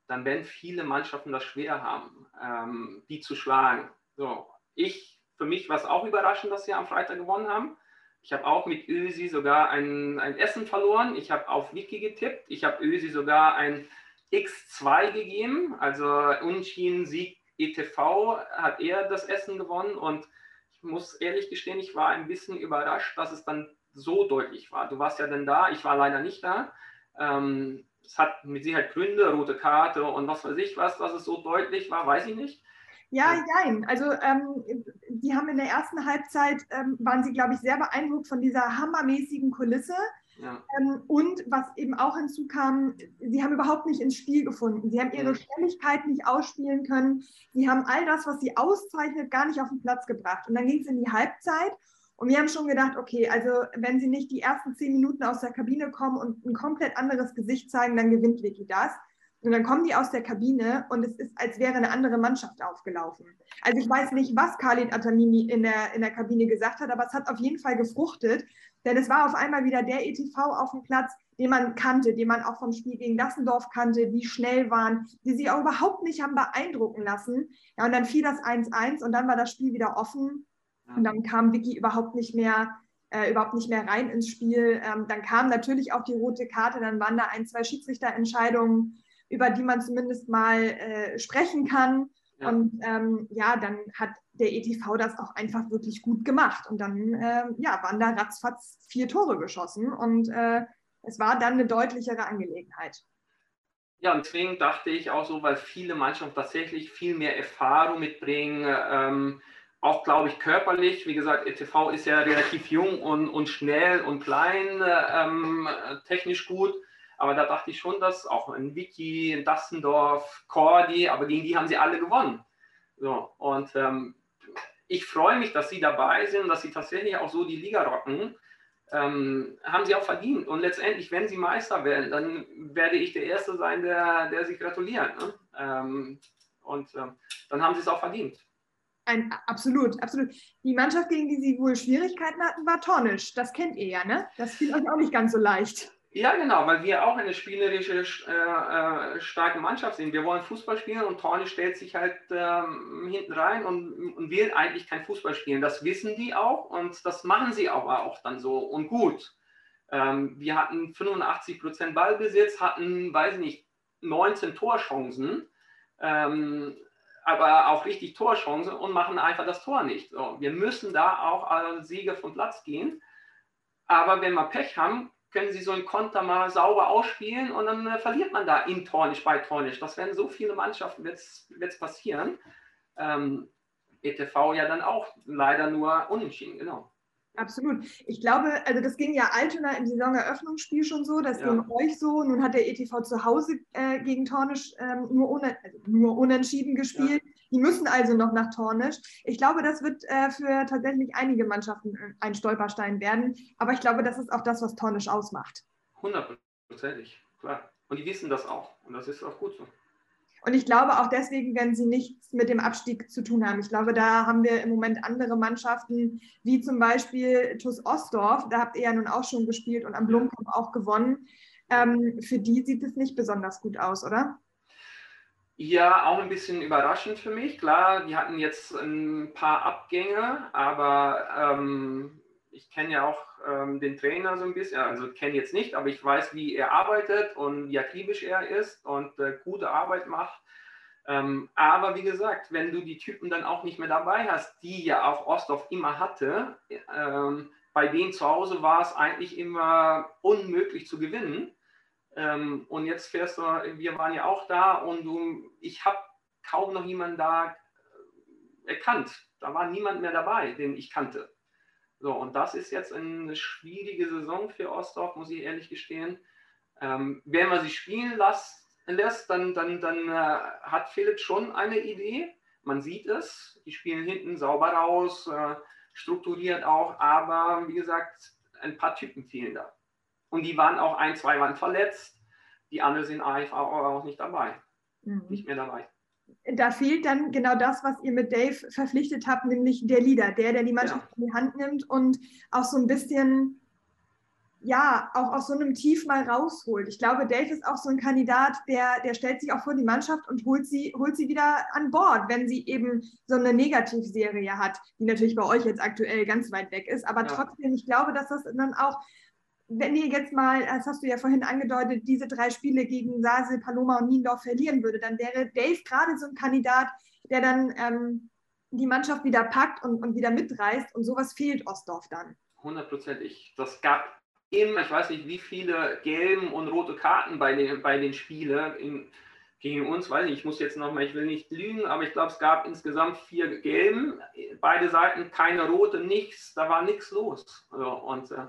dann 0.07 0.27
werden 0.27 0.45
viele 0.45 0.85
Mannschaften 0.85 1.33
das 1.33 1.45
schwer 1.45 1.83
haben, 1.83 2.27
ähm, 2.43 3.03
die 3.09 3.21
zu 3.21 3.35
schlagen. 3.35 3.89
So, 4.19 4.51
ich 4.75 5.19
für 5.39 5.47
mich 5.47 5.71
war 5.71 5.77
es 5.79 5.87
auch 5.87 6.05
überraschend, 6.05 6.53
dass 6.53 6.67
sie 6.67 6.75
am 6.75 6.87
Freitag 6.87 7.17
gewonnen 7.17 7.49
haben. 7.49 7.75
Ich 8.21 8.35
habe 8.35 8.47
auch 8.47 8.67
mit 8.67 8.87
Ösi 8.87 9.29
sogar 9.29 9.71
ein, 9.71 10.21
ein 10.21 10.37
Essen 10.37 10.67
verloren. 10.67 11.17
Ich 11.17 11.31
habe 11.31 11.49
auf 11.49 11.73
Wiki 11.73 12.01
getippt. 12.01 12.45
Ich 12.49 12.65
habe 12.65 12.85
Ösi 12.85 13.09
sogar 13.09 13.55
ein 13.55 13.89
X2 14.31 15.13
gegeben. 15.13 15.75
Also 15.81 16.07
Unschieden 16.43 17.07
Sieg 17.07 17.39
ETV 17.59 18.39
hat 18.53 18.81
er 18.81 19.09
das 19.09 19.25
Essen 19.25 19.59
gewonnen. 19.59 19.97
Und 19.97 20.27
ich 20.73 20.83
muss 20.83 21.15
ehrlich 21.15 21.51
gestehen, 21.51 21.79
ich 21.79 21.95
war 21.95 22.09
ein 22.09 22.29
bisschen 22.29 22.57
überrascht, 22.57 23.17
dass 23.17 23.33
es 23.33 23.45
dann 23.45 23.69
so 23.93 24.29
deutlich 24.29 24.73
war. 24.73 24.89
Du 24.89 24.99
warst 24.99 25.19
ja 25.19 25.27
dann 25.27 25.47
da, 25.47 25.71
ich 25.71 25.85
war 25.85 25.97
leider 25.97 26.21
nicht 26.21 26.43
da. 26.43 26.73
Ähm, 27.19 27.87
es 28.05 28.19
hat 28.19 28.45
mit 28.45 28.65
Sicherheit 28.65 28.93
Gründe, 28.93 29.33
rote 29.33 29.57
Karte 29.57 30.05
und 30.05 30.27
was 30.27 30.45
weiß 30.45 30.57
ich 30.59 30.77
was, 30.77 30.99
dass 30.99 31.13
es 31.13 31.25
so 31.25 31.43
deutlich 31.43 31.91
war, 31.91 32.07
weiß 32.07 32.27
ich 32.27 32.37
nicht. 32.37 32.63
Ja, 33.11 33.45
nein. 33.63 33.87
Also 33.89 34.11
ähm, 34.11 34.65
die 35.09 35.35
haben 35.35 35.49
in 35.49 35.57
der 35.57 35.67
ersten 35.67 36.05
Halbzeit, 36.05 36.63
ähm, 36.71 36.97
waren 36.99 37.23
sie, 37.23 37.33
glaube 37.33 37.55
ich, 37.55 37.61
sehr 37.61 37.77
beeindruckt 37.77 38.27
von 38.27 38.41
dieser 38.41 38.77
hammermäßigen 38.77 39.53
Kulisse. 39.53 39.95
Ja. 40.39 40.63
Ähm, 40.79 41.03
und 41.07 41.45
was 41.49 41.67
eben 41.77 41.95
auch 41.95 42.17
hinzukam, 42.17 42.95
sie 43.21 43.43
haben 43.43 43.53
überhaupt 43.53 43.87
nicht 43.87 44.01
ins 44.01 44.17
Spiel 44.17 44.45
gefunden. 44.45 44.91
Sie 44.91 45.01
haben 45.01 45.13
ihre 45.13 45.33
ja. 45.33 45.35
Schnelligkeit 45.35 46.07
nicht 46.07 46.27
ausspielen 46.27 46.85
können. 46.85 47.23
Sie 47.53 47.69
haben 47.69 47.85
all 47.87 48.05
das, 48.05 48.27
was 48.27 48.41
sie 48.41 48.57
auszeichnet, 48.57 49.31
gar 49.31 49.47
nicht 49.47 49.61
auf 49.61 49.69
den 49.69 49.81
Platz 49.81 50.07
gebracht. 50.07 50.49
Und 50.49 50.55
dann 50.55 50.67
ging 50.67 50.81
es 50.81 50.87
in 50.87 51.03
die 51.03 51.11
Halbzeit. 51.11 51.73
Und 52.17 52.29
wir 52.29 52.39
haben 52.39 52.49
schon 52.49 52.69
gedacht, 52.69 52.97
okay, 52.97 53.29
also 53.29 53.51
wenn 53.77 53.99
sie 53.99 54.07
nicht 54.07 54.31
die 54.31 54.41
ersten 54.41 54.75
zehn 54.75 54.93
Minuten 54.93 55.25
aus 55.25 55.41
der 55.41 55.53
Kabine 55.53 55.91
kommen 55.91 56.17
und 56.17 56.45
ein 56.47 56.55
komplett 56.55 56.97
anderes 56.97 57.35
Gesicht 57.35 57.71
zeigen, 57.71 57.97
dann 57.97 58.11
gewinnt 58.11 58.43
Vicky 58.43 58.67
das. 58.67 58.93
Und 59.45 59.53
dann 59.53 59.63
kommen 59.63 59.85
die 59.85 59.95
aus 59.95 60.11
der 60.11 60.23
Kabine 60.23 60.87
und 60.89 61.05
es 61.05 61.13
ist, 61.17 61.33
als 61.37 61.59
wäre 61.59 61.75
eine 61.75 61.91
andere 61.91 62.17
Mannschaft 62.17 62.63
aufgelaufen. 62.63 63.27
Also 63.61 63.79
ich 63.79 63.89
weiß 63.89 64.13
nicht, 64.13 64.35
was 64.35 64.57
Khalid 64.59 64.93
Atamimi 64.93 65.49
in 65.51 65.63
der, 65.63 65.95
in 65.95 66.01
der 66.01 66.13
Kabine 66.13 66.47
gesagt 66.47 66.81
hat, 66.81 66.91
aber 66.91 67.05
es 67.05 67.13
hat 67.13 67.29
auf 67.29 67.39
jeden 67.39 67.59
Fall 67.59 67.77
gefruchtet, 67.77 68.45
denn 68.87 68.97
es 68.97 69.09
war 69.09 69.27
auf 69.27 69.35
einmal 69.35 69.65
wieder 69.65 69.83
der 69.83 70.07
ETV 70.07 70.37
auf 70.37 70.71
dem 70.71 70.83
Platz, 70.83 71.13
den 71.39 71.51
man 71.51 71.75
kannte, 71.75 72.15
den 72.15 72.29
man 72.29 72.43
auch 72.43 72.59
vom 72.59 72.73
Spiel 72.73 72.97
gegen 72.97 73.19
Dassendorf 73.19 73.69
kannte, 73.71 74.09
die 74.09 74.25
schnell 74.25 74.71
waren, 74.71 75.07
die 75.25 75.37
sich 75.37 75.51
auch 75.51 75.61
überhaupt 75.61 76.05
nicht 76.05 76.23
haben 76.23 76.35
beeindrucken 76.35 77.03
lassen. 77.03 77.51
Ja, 77.77 77.85
und 77.85 77.93
dann 77.93 78.07
fiel 78.07 78.23
das 78.23 78.43
1-1 78.43 79.05
und 79.05 79.13
dann 79.13 79.29
war 79.29 79.37
das 79.37 79.51
Spiel 79.51 79.75
wieder 79.75 79.97
offen 79.97 80.47
und 80.97 81.05
dann 81.05 81.23
kam 81.23 81.53
Vicky 81.53 81.77
überhaupt 81.77 82.15
nicht 82.15 82.35
mehr 82.35 82.75
äh, 83.11 83.31
überhaupt 83.31 83.55
nicht 83.55 83.69
mehr 83.69 83.87
rein 83.87 84.11
ins 84.11 84.29
Spiel. 84.29 84.81
Ähm, 84.85 85.07
dann 85.09 85.23
kam 85.23 85.49
natürlich 85.49 85.93
auch 85.93 86.03
die 86.03 86.15
rote 86.15 86.49
Karte, 86.49 86.81
dann 86.81 86.99
waren 86.99 87.17
da 87.17 87.29
ein, 87.31 87.47
zwei 87.47 87.63
Schiedsrichterentscheidungen 87.63 88.99
über 89.35 89.51
die 89.51 89.63
man 89.63 89.83
zumindest 89.83 90.29
mal 90.29 90.63
äh, 90.63 91.19
sprechen 91.19 91.67
kann. 91.67 92.11
Ja. 92.39 92.49
Und 92.49 92.81
ähm, 92.85 93.29
ja, 93.31 93.57
dann 93.57 93.79
hat 93.95 94.11
der 94.33 94.53
ETV 94.53 94.97
das 94.97 95.19
auch 95.19 95.35
einfach 95.35 95.71
wirklich 95.71 96.03
gut 96.03 96.25
gemacht. 96.25 96.67
Und 96.69 96.81
dann 96.81 97.15
äh, 97.15 97.45
ja, 97.59 97.81
waren 97.83 98.01
da 98.01 98.11
ratzfatz 98.11 98.87
vier 98.89 99.09
Tore 99.09 99.39
geschossen 99.39 99.93
und 99.93 100.29
äh, 100.29 100.63
es 101.03 101.19
war 101.19 101.39
dann 101.39 101.55
eine 101.55 101.67
deutlichere 101.67 102.27
Angelegenheit. 102.27 103.03
Ja, 103.99 104.13
und 104.13 104.25
deswegen 104.25 104.59
dachte 104.59 104.91
ich 104.91 105.11
auch 105.11 105.25
so, 105.25 105.43
weil 105.43 105.57
viele 105.57 105.95
Mannschaften 105.95 106.35
tatsächlich 106.35 106.93
viel 106.93 107.17
mehr 107.17 107.37
Erfahrung 107.37 108.01
mitbringen, 108.01 108.67
ähm, 108.91 109.41
auch 109.81 110.03
glaube 110.03 110.29
ich 110.29 110.39
körperlich. 110.39 111.07
Wie 111.07 111.15
gesagt, 111.15 111.47
ETV 111.47 111.91
ist 111.91 112.07
ja 112.07 112.21
relativ 112.21 112.69
jung 112.69 113.03
und, 113.03 113.29
und 113.29 113.49
schnell 113.49 114.01
und 114.01 114.21
klein, 114.21 114.83
ähm, 114.83 115.69
technisch 116.07 116.47
gut. 116.47 116.75
Aber 117.19 117.35
da 117.35 117.47
dachte 117.47 117.71
ich 117.71 117.79
schon, 117.79 118.01
dass 118.01 118.27
auch 118.27 118.49
ein 118.49 118.75
Wiki, 118.75 119.33
ein 119.33 119.45
Dassendorf, 119.45 120.45
Cordy, 120.49 121.09
aber 121.09 121.27
gegen 121.27 121.45
die 121.45 121.57
haben 121.57 121.69
sie 121.69 121.77
alle 121.77 121.99
gewonnen. 121.99 122.45
So, 122.97 123.31
und 123.39 123.75
ähm, 123.75 124.15
ich 124.89 125.07
freue 125.07 125.39
mich, 125.39 125.53
dass 125.53 125.71
sie 125.71 125.81
dabei 125.81 126.27
sind, 126.27 126.49
dass 126.49 126.63
sie 126.63 126.71
tatsächlich 126.71 127.17
auch 127.17 127.29
so 127.29 127.45
die 127.45 127.57
Liga 127.57 127.83
rocken. 127.83 128.37
Ähm, 128.93 129.59
haben 129.65 129.87
sie 129.87 129.95
auch 129.95 130.05
verdient. 130.05 130.47
Und 130.47 130.61
letztendlich, 130.61 131.11
wenn 131.11 131.27
sie 131.27 131.37
Meister 131.37 131.85
werden, 131.85 132.11
dann 132.11 132.47
werde 132.75 132.97
ich 132.97 133.13
der 133.13 133.25
Erste 133.25 133.57
sein, 133.57 133.83
der, 133.83 134.29
der 134.29 134.45
sie 134.45 134.57
gratuliert. 134.57 135.19
Ne? 135.19 135.35
Ähm, 135.59 136.21
und 136.63 136.95
ähm, 136.95 137.17
dann 137.49 137.63
haben 137.63 137.75
sie 137.75 137.81
es 137.81 137.89
auch 137.89 138.01
verdient. 138.01 138.39
Ein, 139.07 139.35
absolut, 139.47 140.03
absolut. 140.03 140.35
Die 140.63 140.75
Mannschaft, 140.75 141.09
gegen 141.09 141.29
die 141.29 141.37
sie 141.37 141.59
wohl 141.59 141.77
Schwierigkeiten 141.77 142.41
hatten, 142.43 142.65
war 142.65 142.81
Tornisch. 142.81 143.35
Das 143.35 143.53
kennt 143.53 143.77
ihr 143.77 143.87
ja, 143.87 144.05
ne? 144.05 144.29
Das 144.39 144.55
fiel 144.55 144.75
euch 144.75 144.89
auch 144.91 144.97
nicht 144.97 145.13
ganz 145.13 145.33
so 145.33 145.39
leicht. 145.39 145.93
Ja, 146.17 146.37
genau, 146.37 146.65
weil 146.69 146.85
wir 146.85 147.05
auch 147.05 147.17
eine 147.17 147.35
spielerische, 147.35 148.05
äh, 148.29 149.17
äh, 149.17 149.21
starke 149.21 149.59
Mannschaft 149.59 149.97
sind. 149.97 150.13
Wir 150.13 150.25
wollen 150.25 150.45
Fußball 150.45 150.79
spielen 150.79 151.03
und 151.03 151.19
Torni 151.19 151.49
stellt 151.49 151.77
sich 151.77 151.97
halt 151.97 152.17
ähm, 152.31 153.09
hinten 153.11 153.33
rein 153.33 153.67
und, 153.67 154.15
und, 154.15 154.31
will 154.31 154.53
eigentlich 154.55 154.89
kein 154.89 155.05
Fußball 155.05 155.35
spielen. 155.35 155.61
Das 155.61 155.83
wissen 155.83 156.15
die 156.15 156.33
auch 156.33 156.67
und 156.67 157.05
das 157.05 157.25
machen 157.25 157.53
sie 157.53 157.69
aber 157.69 158.05
auch 158.05 158.23
dann 158.23 158.39
so 158.39 158.59
und 158.59 158.87
gut. 158.87 159.35
Ähm, 159.91 160.39
wir 160.39 160.55
hatten 160.57 160.95
85 160.95 161.61
Prozent 161.61 161.97
Ballbesitz, 161.97 162.61
hatten, 162.61 163.13
weiß 163.13 163.35
ich 163.35 163.41
nicht, 163.41 163.67
19 164.03 164.55
Torchancen, 164.55 165.51
ähm, 166.01 166.77
aber 167.25 167.71
auch 167.71 167.87
richtig 167.87 168.15
Torchancen 168.15 168.73
und 168.73 168.93
machen 168.93 169.19
einfach 169.19 169.47
das 169.47 169.65
Tor 169.65 169.83
nicht. 169.83 170.13
So, 170.13 170.37
wir 170.39 170.53
müssen 170.53 170.93
da 170.93 171.19
auch 171.25 171.51
als 171.51 171.89
Sieger 171.89 172.15
vom 172.15 172.35
Platz 172.35 172.63
gehen. 172.63 173.03
Aber 173.89 174.21
wenn 174.21 174.35
wir 174.35 174.45
Pech 174.45 174.79
haben, 174.79 175.11
können 175.35 175.53
sie 175.53 175.61
so 175.61 175.73
einen 175.73 175.85
Konter 175.85 176.23
mal 176.23 176.49
sauber 176.49 176.89
ausspielen 176.89 177.51
und 177.53 177.67
dann 177.67 177.87
äh, 177.87 177.99
verliert 177.99 178.33
man 178.33 178.47
da 178.47 178.63
in 178.63 178.87
Tornisch, 178.87 179.23
bei 179.23 179.39
Tornisch. 179.39 179.81
Das 179.81 179.99
werden 179.99 180.15
so 180.15 180.29
viele 180.29 180.55
Mannschaften, 180.55 181.05
wird 181.05 181.19
es 181.19 181.79
passieren. 181.79 182.39
Ähm, 182.97 183.51
ETV 184.01 184.55
ja 184.55 184.67
dann 184.67 184.81
auch 184.81 185.09
leider 185.27 185.71
nur 185.71 186.11
unentschieden, 186.11 186.59
genau. 186.59 186.91
Absolut. 187.37 187.85
Ich 188.07 188.21
glaube, 188.21 188.65
also 188.65 188.81
das 188.81 188.97
ging 188.97 189.13
ja 189.13 189.31
Altona 189.33 189.77
im 189.77 189.87
Saisoneröffnungsspiel 189.87 190.85
schon 190.85 191.05
so, 191.05 191.21
das 191.21 191.41
ja. 191.41 191.49
ging 191.49 191.65
euch 191.69 191.99
so. 191.99 192.23
Nun 192.23 192.43
hat 192.43 192.55
der 192.55 192.69
ETV 192.69 193.03
zu 193.03 193.25
Hause 193.25 193.59
äh, 193.73 193.99
gegen 194.05 194.25
Tornisch 194.25 194.73
ähm, 194.79 195.09
nur, 195.11 195.29
ohne, 195.29 195.57
also 195.65 195.79
nur 195.87 196.17
unentschieden 196.17 196.77
gespielt. 196.77 197.23
Ja. 197.25 197.33
Die 197.51 197.59
müssen 197.59 197.87
also 197.87 198.15
noch 198.15 198.33
nach 198.33 198.55
Tornisch. 198.55 198.97
Ich 199.25 199.39
glaube, 199.39 199.63
das 199.63 199.83
wird 199.83 200.03
äh, 200.05 200.31
für 200.31 200.67
tatsächlich 200.67 201.15
einige 201.15 201.45
Mannschaften 201.45 201.95
äh, 201.97 202.15
ein 202.21 202.35
Stolperstein 202.35 203.01
werden. 203.01 203.35
Aber 203.59 203.73
ich 203.73 203.81
glaube, 203.81 204.03
das 204.03 204.19
ist 204.19 204.33
auch 204.33 204.43
das, 204.43 204.63
was 204.63 204.75
Tornisch 204.75 205.09
ausmacht. 205.09 205.65
Hundertprozentig, 206.03 207.21
klar. 207.41 207.71
Und 207.89 207.99
die 207.99 208.07
wissen 208.07 208.31
das 208.31 208.47
auch. 208.47 208.73
Und 208.85 208.95
das 208.95 209.09
ist 209.09 209.23
auch 209.23 209.39
gut 209.39 209.55
so. 209.57 209.67
Und 210.47 210.53
ich 210.53 210.67
glaube 210.67 211.01
auch 211.01 211.09
deswegen 211.09 211.55
werden 211.55 211.75
sie 211.75 211.87
nichts 211.87 212.33
mit 212.33 212.51
dem 212.51 212.61
Abstieg 212.61 213.11
zu 213.11 213.25
tun 213.25 213.49
haben. 213.49 213.61
Ich 213.61 213.71
glaube, 213.71 213.95
da 213.95 214.27
haben 214.27 214.45
wir 214.45 214.63
im 214.63 214.69
Moment 214.69 215.03
andere 215.03 215.37
Mannschaften, 215.37 216.21
wie 216.43 216.61
zum 216.61 216.79
Beispiel 216.79 217.57
TuS 217.57 217.85
Ostdorf. 217.87 218.49
Da 218.51 218.61
habt 218.61 218.77
ihr 218.77 218.83
ja 218.83 218.93
nun 218.93 219.07
auch 219.07 219.25
schon 219.25 219.47
gespielt 219.47 219.87
und 219.87 219.95
am 219.95 220.07
Blumkamp 220.07 220.49
auch 220.49 220.73
gewonnen. 220.73 221.27
Ähm, 221.71 222.21
für 222.21 222.39
die 222.39 222.63
sieht 222.63 222.83
es 222.83 222.95
nicht 222.95 223.17
besonders 223.17 223.63
gut 223.63 223.79
aus, 223.79 224.05
oder? 224.05 224.39
Ja, 225.57 226.07
auch 226.07 226.19
ein 226.19 226.29
bisschen 226.29 226.63
überraschend 226.63 227.19
für 227.19 227.31
mich. 227.31 227.59
Klar, 227.59 228.07
die 228.07 228.17
hatten 228.17 228.39
jetzt 228.41 228.73
ein 228.75 229.33
paar 229.35 229.63
Abgänge, 229.63 230.51
aber 230.53 231.29
ähm, 231.39 232.21
ich 232.51 232.71
kenne 232.73 232.91
ja 232.91 233.07
auch 233.07 233.21
ähm, 233.47 233.79
den 233.79 233.97
Trainer 233.97 234.37
so 234.37 234.45
ein 234.45 234.55
bisschen, 234.55 234.81
also 234.81 235.13
kenne 235.13 235.35
jetzt 235.37 235.55
nicht, 235.55 235.77
aber 235.77 235.89
ich 235.89 236.05
weiß, 236.05 236.35
wie 236.35 236.57
er 236.57 236.73
arbeitet 236.73 237.37
und 237.37 237.69
wie 237.69 237.79
akribisch 237.79 238.25
er 238.25 238.49
ist 238.49 238.85
und 238.85 239.17
äh, 239.21 239.39
gute 239.45 239.71
Arbeit 239.71 240.09
macht. 240.09 240.41
Ähm, 241.07 241.49
aber 241.55 241.95
wie 241.95 242.03
gesagt, 242.03 242.51
wenn 242.51 242.73
du 242.73 242.81
die 242.81 242.97
Typen 242.97 243.31
dann 243.31 243.45
auch 243.45 243.63
nicht 243.63 243.79
mehr 243.79 243.89
dabei 243.89 244.25
hast, 244.25 244.61
die 244.63 244.85
ja 244.85 245.05
auch 245.05 245.27
Ostdorf 245.27 245.69
immer 245.71 246.01
hatte, 246.01 246.59
ähm, 246.93 247.53
bei 247.73 247.87
denen 247.87 248.13
zu 248.13 248.27
Hause 248.27 248.63
war 248.63 248.81
es 248.81 248.95
eigentlich 248.97 249.39
immer 249.39 250.11
unmöglich 250.23 250.89
zu 250.89 250.99
gewinnen. 250.99 251.55
Ähm, 252.17 252.67
und 252.69 252.87
jetzt 252.87 253.09
fährst 253.09 253.39
du, 253.39 253.43
wir 253.43 253.99
waren 253.99 254.15
ja 254.15 254.25
auch 254.25 254.47
da 254.47 254.75
und 254.75 255.05
du, 255.05 255.51
ich 255.61 255.85
habe 255.85 255.99
kaum 256.49 256.73
noch 256.73 256.85
jemanden 256.85 257.17
da 257.17 257.57
äh, 258.67 258.73
erkannt. 258.73 259.11
Da 259.41 259.53
war 259.53 259.69
niemand 259.69 260.01
mehr 260.01 260.13
dabei, 260.13 260.53
den 260.53 260.75
ich 260.77 260.91
kannte. 260.91 261.35
So, 261.99 262.13
und 262.13 262.35
das 262.35 262.55
ist 262.55 262.71
jetzt 262.71 262.93
eine 262.93 263.35
schwierige 263.35 264.09
Saison 264.09 264.51
für 264.51 264.71
Ostdorf, 264.71 265.17
muss 265.17 265.31
ich 265.31 265.41
ehrlich 265.41 265.69
gestehen. 265.69 266.19
Ähm, 266.81 267.23
wenn 267.25 267.49
man 267.49 267.63
sie 267.63 267.71
spielen 267.71 268.19
lässt, 268.19 268.65
lässt 268.87 269.31
dann, 269.31 269.55
dann, 269.55 269.81
dann 269.81 270.09
äh, 270.09 270.39
hat 270.63 270.91
Philipp 270.91 271.19
schon 271.19 271.53
eine 271.53 271.79
Idee. 271.79 272.35
Man 272.63 272.83
sieht 272.83 273.09
es, 273.09 273.61
die 273.65 273.73
spielen 273.73 274.05
hinten 274.05 274.37
sauber 274.37 274.69
raus, 274.69 275.27
äh, 275.27 275.57
strukturiert 275.93 276.65
auch, 276.65 276.99
aber 276.99 277.69
wie 277.69 277.75
gesagt, 277.75 278.33
ein 278.61 278.77
paar 278.77 278.97
Typen 278.97 279.25
fehlen 279.25 279.55
da. 279.55 279.73
Und 280.35 280.43
die 280.43 280.57
waren 280.57 280.79
auch 280.79 280.99
ein, 280.99 281.17
zwei 281.17 281.39
waren 281.41 281.57
verletzt. 281.57 282.19
Die 282.71 282.83
anderen 282.83 283.07
sind 283.07 283.21
auch 283.21 284.05
nicht 284.05 284.21
dabei. 284.21 284.55
Mhm. 285.03 285.27
Nicht 285.29 285.47
mehr 285.47 285.57
dabei 285.57 285.89
da 286.57 286.71
fehlt 286.71 287.05
dann 287.05 287.33
genau 287.33 287.55
das, 287.55 287.83
was 287.83 287.97
ihr 288.03 288.13
mit 288.13 288.33
Dave 288.33 288.55
verpflichtet 288.71 289.27
habt, 289.27 289.47
nämlich 289.47 289.87
der 289.87 290.01
Leader, 290.01 290.33
der, 290.33 290.53
der 290.53 290.63
die 290.63 290.73
Mannschaft 290.73 291.09
ja. 291.11 291.17
in 291.17 291.27
die 291.27 291.33
Hand 291.33 291.57
nimmt 291.57 291.89
und 291.89 292.19
auch 292.51 292.65
so 292.65 292.77
ein 292.77 292.87
bisschen, 292.87 293.61
ja, 294.61 295.11
auch 295.15 295.33
aus 295.33 295.47
so 295.47 295.55
einem 295.55 295.75
Tief 295.75 296.07
mal 296.07 296.29
rausholt. 296.29 296.89
Ich 296.89 296.99
glaube, 296.99 297.27
Dave 297.27 297.51
ist 297.51 297.67
auch 297.67 297.77
so 297.77 297.89
ein 297.89 297.99
Kandidat, 297.99 298.59
der, 298.69 299.01
der 299.05 299.15
stellt 299.15 299.41
sich 299.41 299.53
auch 299.53 299.65
vor 299.65 299.75
die 299.75 299.85
Mannschaft 299.85 300.29
und 300.29 300.45
holt 300.45 300.67
sie, 300.67 300.93
holt 300.97 301.17
sie 301.17 301.29
wieder 301.29 301.65
an 301.73 301.91
Bord, 301.91 302.29
wenn 302.29 302.47
sie 302.47 302.67
eben 302.67 303.03
so 303.27 303.37
eine 303.37 303.55
Negativserie 303.55 304.59
hat, 304.59 304.79
die 304.99 305.05
natürlich 305.05 305.35
bei 305.35 305.45
euch 305.45 305.65
jetzt 305.65 305.81
aktuell 305.81 306.27
ganz 306.27 306.53
weit 306.53 306.71
weg 306.73 306.89
ist. 306.89 307.07
Aber 307.09 307.23
ja. 307.23 307.27
trotzdem, 307.27 307.73
ich 307.73 307.87
glaube, 307.87 308.13
dass 308.13 308.29
das 308.29 308.45
dann 308.45 308.75
auch 308.75 308.99
wenn 309.69 309.97
ihr 309.97 310.07
jetzt 310.07 310.33
mal, 310.33 310.65
das 310.67 310.87
hast 310.87 311.03
du 311.03 311.07
ja 311.07 311.17
vorhin 311.17 311.43
angedeutet, 311.43 312.03
diese 312.07 312.29
drei 312.29 312.51
Spiele 312.51 312.87
gegen 312.87 313.23
Sasel, 313.23 313.61
Paloma 313.61 313.99
und 313.99 314.09
Niendorf 314.09 314.43
verlieren 314.43 314.83
würde, 314.83 314.99
dann 314.99 315.19
wäre 315.19 315.51
Dave 315.55 315.83
gerade 315.85 316.19
so 316.19 316.27
ein 316.27 316.35
Kandidat, 316.35 316.89
der 317.31 317.41
dann 317.41 317.75
ähm, 317.79 318.31
die 318.71 318.87
Mannschaft 318.87 319.25
wieder 319.25 319.45
packt 319.45 319.85
und, 319.85 320.03
und 320.03 320.15
wieder 320.15 320.31
mitreißt. 320.31 320.95
Und 320.95 321.05
sowas 321.05 321.33
fehlt 321.33 321.67
Ostdorf 321.67 322.07
dann. 322.11 322.37
Hundertprozentig. 322.63 323.55
Das 323.57 323.81
gab 323.81 324.05
immer, 324.51 324.83
ich 324.83 324.91
weiß 324.91 325.11
nicht, 325.11 325.27
wie 325.27 325.39
viele 325.39 326.01
gelben 326.03 326.53
und 326.53 326.69
rote 326.69 326.97
Karten 326.97 327.39
bei 327.39 327.55
den, 327.55 327.83
bei 327.83 327.99
den 327.99 328.13
Spielen 328.13 329.11
gegen 329.61 329.87
uns. 329.87 330.11
Weiß 330.11 330.27
nicht, 330.27 330.39
ich 330.39 330.45
muss 330.45 330.61
jetzt 330.61 330.77
nochmal, 330.77 331.05
ich 331.05 331.15
will 331.15 331.27
nicht 331.27 331.51
lügen, 331.51 331.87
aber 331.87 332.03
ich 332.03 332.13
glaube, 332.13 332.33
es 332.33 332.39
gab 332.39 332.67
insgesamt 332.67 333.17
vier 333.17 333.61
gelben. 333.61 334.21
Beide 334.61 334.89
Seiten 334.89 335.31
keine 335.31 335.69
rote, 335.69 336.01
nichts. 336.01 336.55
Da 336.55 336.69
war 336.69 336.83
nichts 336.83 337.11
los. 337.11 337.67
Also, 337.71 337.91
und 337.91 338.31
äh, 338.31 338.47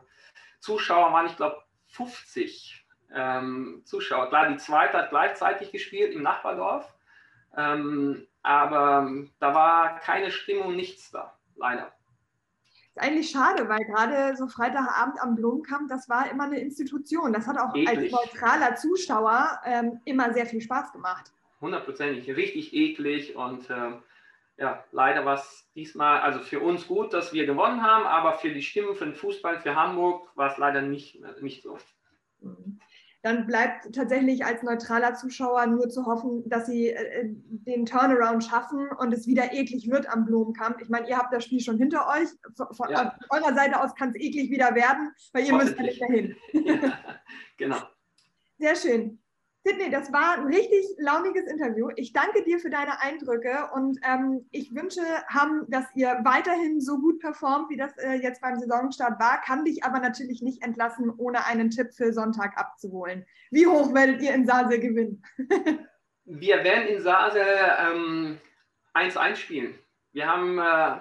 Zuschauer 0.60 1.14
waren, 1.14 1.28
ich 1.28 1.36
glaube, 1.36 1.62
50 1.88 2.86
ähm, 3.14 3.82
Zuschauer. 3.86 4.30
Klar, 4.30 4.50
die 4.50 4.58
zweite 4.58 4.98
hat 4.98 5.10
gleichzeitig 5.10 5.72
gespielt 5.72 6.14
im 6.14 6.24
Nachbardorf, 6.24 6.94
ähm, 7.56 8.28
aber 8.44 9.10
da 9.40 9.54
war 9.54 10.00
keine 10.00 10.32
Stimmung, 10.32 10.76
nichts 10.76 11.12
da, 11.12 11.38
leider. 11.56 11.92
Ist 12.96 13.04
eigentlich 13.04 13.30
schade, 13.30 13.68
weil 13.68 13.80
gerade 13.80 14.38
so 14.38 14.48
Freitagabend 14.48 15.20
am 15.22 15.36
Blumenkamp, 15.36 15.90
das 15.90 16.08
war 16.08 16.30
immer 16.32 16.46
eine 16.46 16.60
Institution. 16.60 17.34
Das 17.34 17.46
hat 17.46 17.58
auch 17.58 17.76
eklig. 17.76 17.90
als 17.90 18.12
neutraler 18.12 18.76
Zuschauer 18.76 19.60
ähm, 19.66 20.00
immer 20.06 20.34
sehr 20.34 20.46
viel 20.46 20.62
Spaß 20.62 20.94
gemacht. 20.94 21.32
Hundertprozentig, 21.60 22.30
richtig 22.36 22.74
eklig 22.74 23.36
und 23.36 23.70
ähm, 23.70 24.02
ja, 24.58 24.84
leider 24.92 25.26
war 25.26 25.36
es 25.36 25.70
diesmal, 25.76 26.22
also 26.22 26.40
für 26.40 26.60
uns 26.62 26.88
gut, 26.88 27.14
dass 27.14 27.34
wir 27.34 27.46
gewonnen 27.46 27.82
haben, 27.82 28.06
aber 28.06 28.34
für 28.34 28.54
die 28.54 28.62
Stimmen, 28.62 28.96
für 28.96 29.06
den 29.06 29.16
Fußball, 29.16 29.60
für 29.60 29.76
Hamburg 29.76 30.30
war 30.36 30.52
es 30.52 30.58
leider 30.58 30.82
nicht, 30.82 31.20
nicht 31.42 31.64
so. 31.64 31.78
Mhm. 32.40 32.80
Dann 33.22 33.48
bleibt 33.48 33.92
tatsächlich 33.96 34.46
als 34.46 34.62
neutraler 34.62 35.16
Zuschauer 35.16 35.66
nur 35.66 35.90
zu 35.90 36.06
hoffen, 36.06 36.48
dass 36.48 36.68
sie 36.68 36.90
äh, 36.90 37.26
den 37.26 37.88
Turnaround 37.88 38.44
schaffen 38.44 38.88
und 39.00 39.12
es 39.14 39.26
wieder 39.26 39.52
eklig 39.52 39.90
wird 39.90 40.08
am 40.08 40.26
Blumenkamp. 40.26 40.80
Ich 40.80 40.90
meine, 40.90 41.10
ihr 41.10 41.18
habt 41.18 41.34
das 41.34 41.44
Spiel 41.44 41.60
schon 41.60 41.80
hinter 41.80 42.08
euch. 42.08 42.30
Von 42.56 42.90
ja. 42.92 43.18
eurer 43.32 43.56
Seite 43.56 43.82
aus 43.82 43.96
kann 43.96 44.10
es 44.10 44.16
eklig 44.16 44.52
wieder 44.52 44.76
werden, 44.76 45.12
weil 45.34 45.44
ihr 45.44 45.56
müsst 45.56 45.76
ja 45.76 45.82
nicht 45.82 46.02
dahin. 46.02 46.36
Ja, 46.54 47.00
genau. 47.58 47.78
Sehr 48.60 48.76
schön. 48.76 49.20
Sidney, 49.68 49.90
das 49.90 50.14
war 50.14 50.38
ein 50.38 50.46
richtig 50.46 50.86
launiges 51.00 51.48
Interview. 51.48 51.90
Ich 51.96 52.14
danke 52.14 52.44
dir 52.44 52.60
für 52.60 52.70
deine 52.70 53.02
Eindrücke 53.02 53.68
und 53.74 53.98
ähm, 54.08 54.48
ich 54.52 54.76
wünsche, 54.76 55.02
Ham, 55.30 55.66
dass 55.70 55.86
ihr 55.96 56.20
weiterhin 56.24 56.80
so 56.80 57.00
gut 57.00 57.20
performt, 57.20 57.72
wie 57.72 57.78
das 57.78 57.98
äh, 57.98 58.14
jetzt 58.22 58.42
beim 58.42 58.60
Saisonstart 58.60 59.20
war. 59.20 59.42
Kann 59.42 59.66
dich 59.66 59.84
aber 59.84 60.00
natürlich 60.00 60.44
nicht 60.44 60.62
entlassen, 60.62 61.12
ohne 61.18 61.46
einen 61.46 61.72
Tipp 61.72 61.96
für 61.96 62.14
Sonntag 62.14 62.56
abzuholen. 62.60 63.26
Wie 63.50 63.66
hoch 63.66 63.92
werdet 63.92 64.22
ihr 64.22 64.36
in 64.36 64.46
Sasel 64.46 64.80
gewinnen? 64.80 65.24
Wir 66.26 66.64
werden 66.64 66.88
in 66.88 67.02
Sasel 67.02 67.42
1-1 67.42 68.38
ähm, 68.96 69.36
spielen. 69.36 69.80
Wir 70.12 70.28
haben 70.28 70.60
äh, 70.60 71.00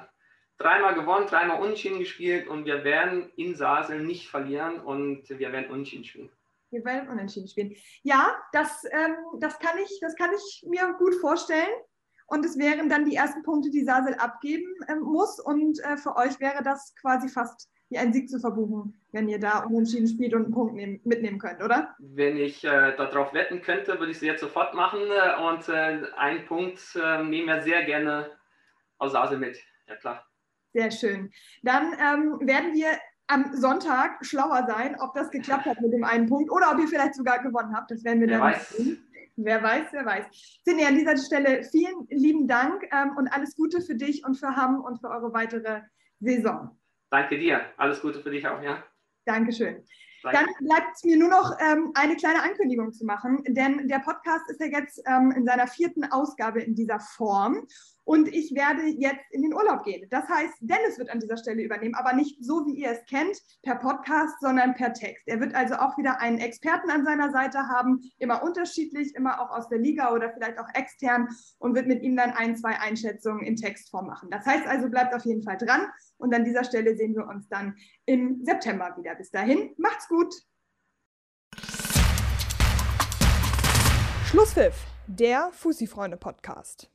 dreimal 0.57 0.95
gewonnen, 0.95 1.27
dreimal 1.27 1.61
unentschieden 1.61 1.99
gespielt 1.99 2.49
und 2.49 2.67
wir 2.67 2.85
werden 2.85 3.31
in 3.37 3.55
Sasel 3.55 4.03
nicht 4.03 4.29
verlieren 4.29 4.81
und 4.81 5.29
wir 5.31 5.53
werden 5.53 5.71
unentschieden 5.71 6.05
spielen. 6.05 6.31
Wir 6.75 6.85
werden 6.85 7.09
unentschieden 7.09 7.49
spielen. 7.49 7.75
Ja, 8.03 8.37
das, 8.53 8.85
ähm, 8.91 9.15
das, 9.41 9.59
kann 9.59 9.79
ich, 9.79 9.99
das 10.01 10.17
kann 10.17 10.31
ich 10.35 10.65
mir 10.69 10.95
gut 10.99 11.15
vorstellen. 11.15 11.73
Und 12.27 12.45
es 12.45 12.59
wären 12.59 12.89
dann 12.89 13.05
die 13.05 13.17
ersten 13.17 13.43
Punkte, 13.43 13.71
die 13.71 13.85
Sasel 13.85 14.15
abgeben 14.15 14.75
ähm, 14.89 15.01
muss. 15.01 15.39
Und 15.41 15.79
äh, 15.85 15.97
für 15.97 16.17
euch 16.17 16.41
wäre 16.41 16.63
das 16.63 16.95
quasi 17.01 17.29
fast 17.29 17.69
wie 17.91 17.99
ein 17.99 18.13
Sieg 18.13 18.29
zu 18.29 18.41
verbuchen, 18.41 19.01
wenn 19.13 19.29
ihr 19.29 19.39
da 19.39 19.61
unentschieden 19.61 20.09
spielt 20.09 20.35
und 20.35 20.45
einen 20.45 20.55
Punkt 20.55 20.75
nehmen, 20.75 21.01
mitnehmen 21.05 21.39
könnt, 21.39 21.63
oder? 21.63 21.95
Wenn 21.99 22.37
ich 22.37 22.65
äh, 22.65 22.97
darauf 22.97 23.35
wetten 23.35 23.61
könnte, 23.61 23.99
würde 23.99 24.11
ich 24.11 24.17
es 24.17 24.23
jetzt 24.23 24.41
sofort 24.41 24.75
machen. 24.75 25.01
Äh, 25.03 25.43
und 25.43 25.69
äh, 25.69 26.03
einen 26.17 26.47
Punkt 26.47 26.81
äh, 26.97 27.23
nehmen 27.23 27.47
wir 27.47 27.63
sehr 27.63 27.85
gerne 27.85 28.31
aus 28.99 29.13
Sasel 29.13 29.39
mit. 29.39 29.59
Ja, 29.87 29.97
klar. 29.97 30.27
Sehr 30.73 30.91
schön. 30.91 31.31
Dann 31.63 31.93
ähm, 31.93 32.41
werden 32.49 32.73
wir 32.75 32.99
am 33.27 33.55
Sonntag 33.57 34.25
schlauer 34.25 34.67
sein, 34.69 34.97
ob 35.01 35.15
das 35.15 35.31
geklappt 35.31 35.67
hat 35.67 35.81
mit 35.81 35.93
dem 35.93 36.05
einen 36.05 36.29
Punkt 36.29 36.51
oder 36.51 36.73
ob 36.73 36.79
ihr 36.79 36.89
vielleicht 36.89 37.15
sogar 37.15 37.43
gewonnen 37.43 37.75
habt. 37.75 37.91
Das 37.91 38.05
werden 38.05 38.21
wir 38.21 38.29
wer 38.29 38.39
dann 38.39 38.53
weiß. 38.53 38.69
sehen. 38.71 38.99
Wer 39.37 39.63
weiß, 39.63 39.87
wer 39.91 40.07
weiß. 40.07 40.27
Cindy, 40.63 40.85
an 40.85 40.95
dieser 40.95 41.17
Stelle 41.17 41.65
vielen 41.65 42.07
lieben 42.09 42.47
Dank 42.47 42.85
ähm, 42.93 43.17
und 43.17 43.29
alles 43.29 43.57
Gute 43.57 43.81
für 43.81 43.97
dich 43.97 44.25
und 44.25 44.37
für 44.37 44.55
Hamm 44.55 44.81
und 44.81 45.01
für 45.01 45.09
eure 45.09 45.33
weitere 45.33 45.81
Saison. 46.21 46.79
Danke 47.11 47.39
dir. 47.39 47.63
Alles 47.77 48.01
Gute 48.01 48.21
für 48.21 48.31
dich 48.31 48.47
auch, 48.47 48.63
ja. 48.63 48.85
Dankeschön. 49.25 49.85
Danke. 50.23 50.39
Dann 50.39 50.67
bleibt 50.67 50.95
es 50.95 51.05
mir 51.05 51.19
nur 51.19 51.29
noch 51.29 51.57
ähm, 51.61 51.91
eine 51.95 52.17
kleine 52.17 52.43
Ankündigung 52.43 52.93
zu 52.93 53.05
machen, 53.05 53.43
denn 53.47 53.89
der 53.89 53.99
Podcast 53.99 54.49
ist 54.51 54.61
ja 54.61 54.67
jetzt 54.67 55.03
ähm, 55.07 55.33
in 55.37 55.45
seiner 55.45 55.67
vierten 55.67 56.05
Ausgabe 56.05 56.63
in 56.63 56.75
dieser 56.75 57.01
Form. 57.01 57.67
Und 58.05 58.29
ich 58.29 58.55
werde 58.55 58.83
jetzt 58.87 59.25
in 59.31 59.43
den 59.43 59.55
Urlaub 59.55 59.83
gehen. 59.85 60.07
Das 60.11 60.29
heißt, 60.29 60.55
Dennis 60.61 60.99
wird 60.99 61.11
an 61.11 61.21
dieser 61.21 61.37
Stelle 61.37 61.63
übernehmen, 61.63 61.95
aber 61.95 62.13
nicht 62.13 62.45
so, 62.45 62.67
wie 62.67 62.75
ihr 62.75 62.91
es 62.91 63.05
kennt, 63.07 63.39
per 63.63 63.77
Podcast, 63.77 64.41
sondern 64.41 64.75
per 64.75 64.93
Text. 64.93 65.27
Er 65.27 65.41
wird 65.41 65.55
also 65.55 65.77
auch 65.77 65.97
wieder 65.97 66.21
einen 66.21 66.39
Experten 66.39 66.91
an 66.91 67.05
seiner 67.05 67.33
Seite 67.33 67.69
haben, 67.69 68.01
immer 68.19 68.43
unterschiedlich, 68.43 69.15
immer 69.15 69.41
auch 69.41 69.51
aus 69.51 69.69
der 69.69 69.79
Liga 69.79 70.13
oder 70.13 70.33
vielleicht 70.33 70.59
auch 70.59 70.69
extern 70.75 71.29
und 71.59 71.75
wird 71.75 71.87
mit 71.87 72.03
ihm 72.03 72.17
dann 72.17 72.33
ein, 72.33 72.57
zwei 72.57 72.79
Einschätzungen 72.79 73.45
in 73.45 73.57
Textform 73.57 74.07
machen. 74.07 74.31
Das 74.31 74.45
heißt 74.45 74.67
also, 74.67 74.89
bleibt 74.89 75.15
auf 75.15 75.25
jeden 75.25 75.43
Fall 75.43 75.57
dran 75.57 75.87
und 76.19 76.35
an 76.35 76.45
dieser 76.45 76.65
Stelle 76.65 76.97
sehen 76.97 77.15
wir 77.15 77.27
uns 77.27 77.49
dann 77.49 77.77
im 78.07 78.45
September 78.45 78.95
wieder. 78.99 79.15
Bis 79.15 79.31
dahin, 79.31 79.75
macht's 79.79 80.09
gut! 80.09 80.35
Schlusspfiff, 84.35 84.85
der 85.07 85.51
Fussi-Freunde-Podcast. 85.53 86.91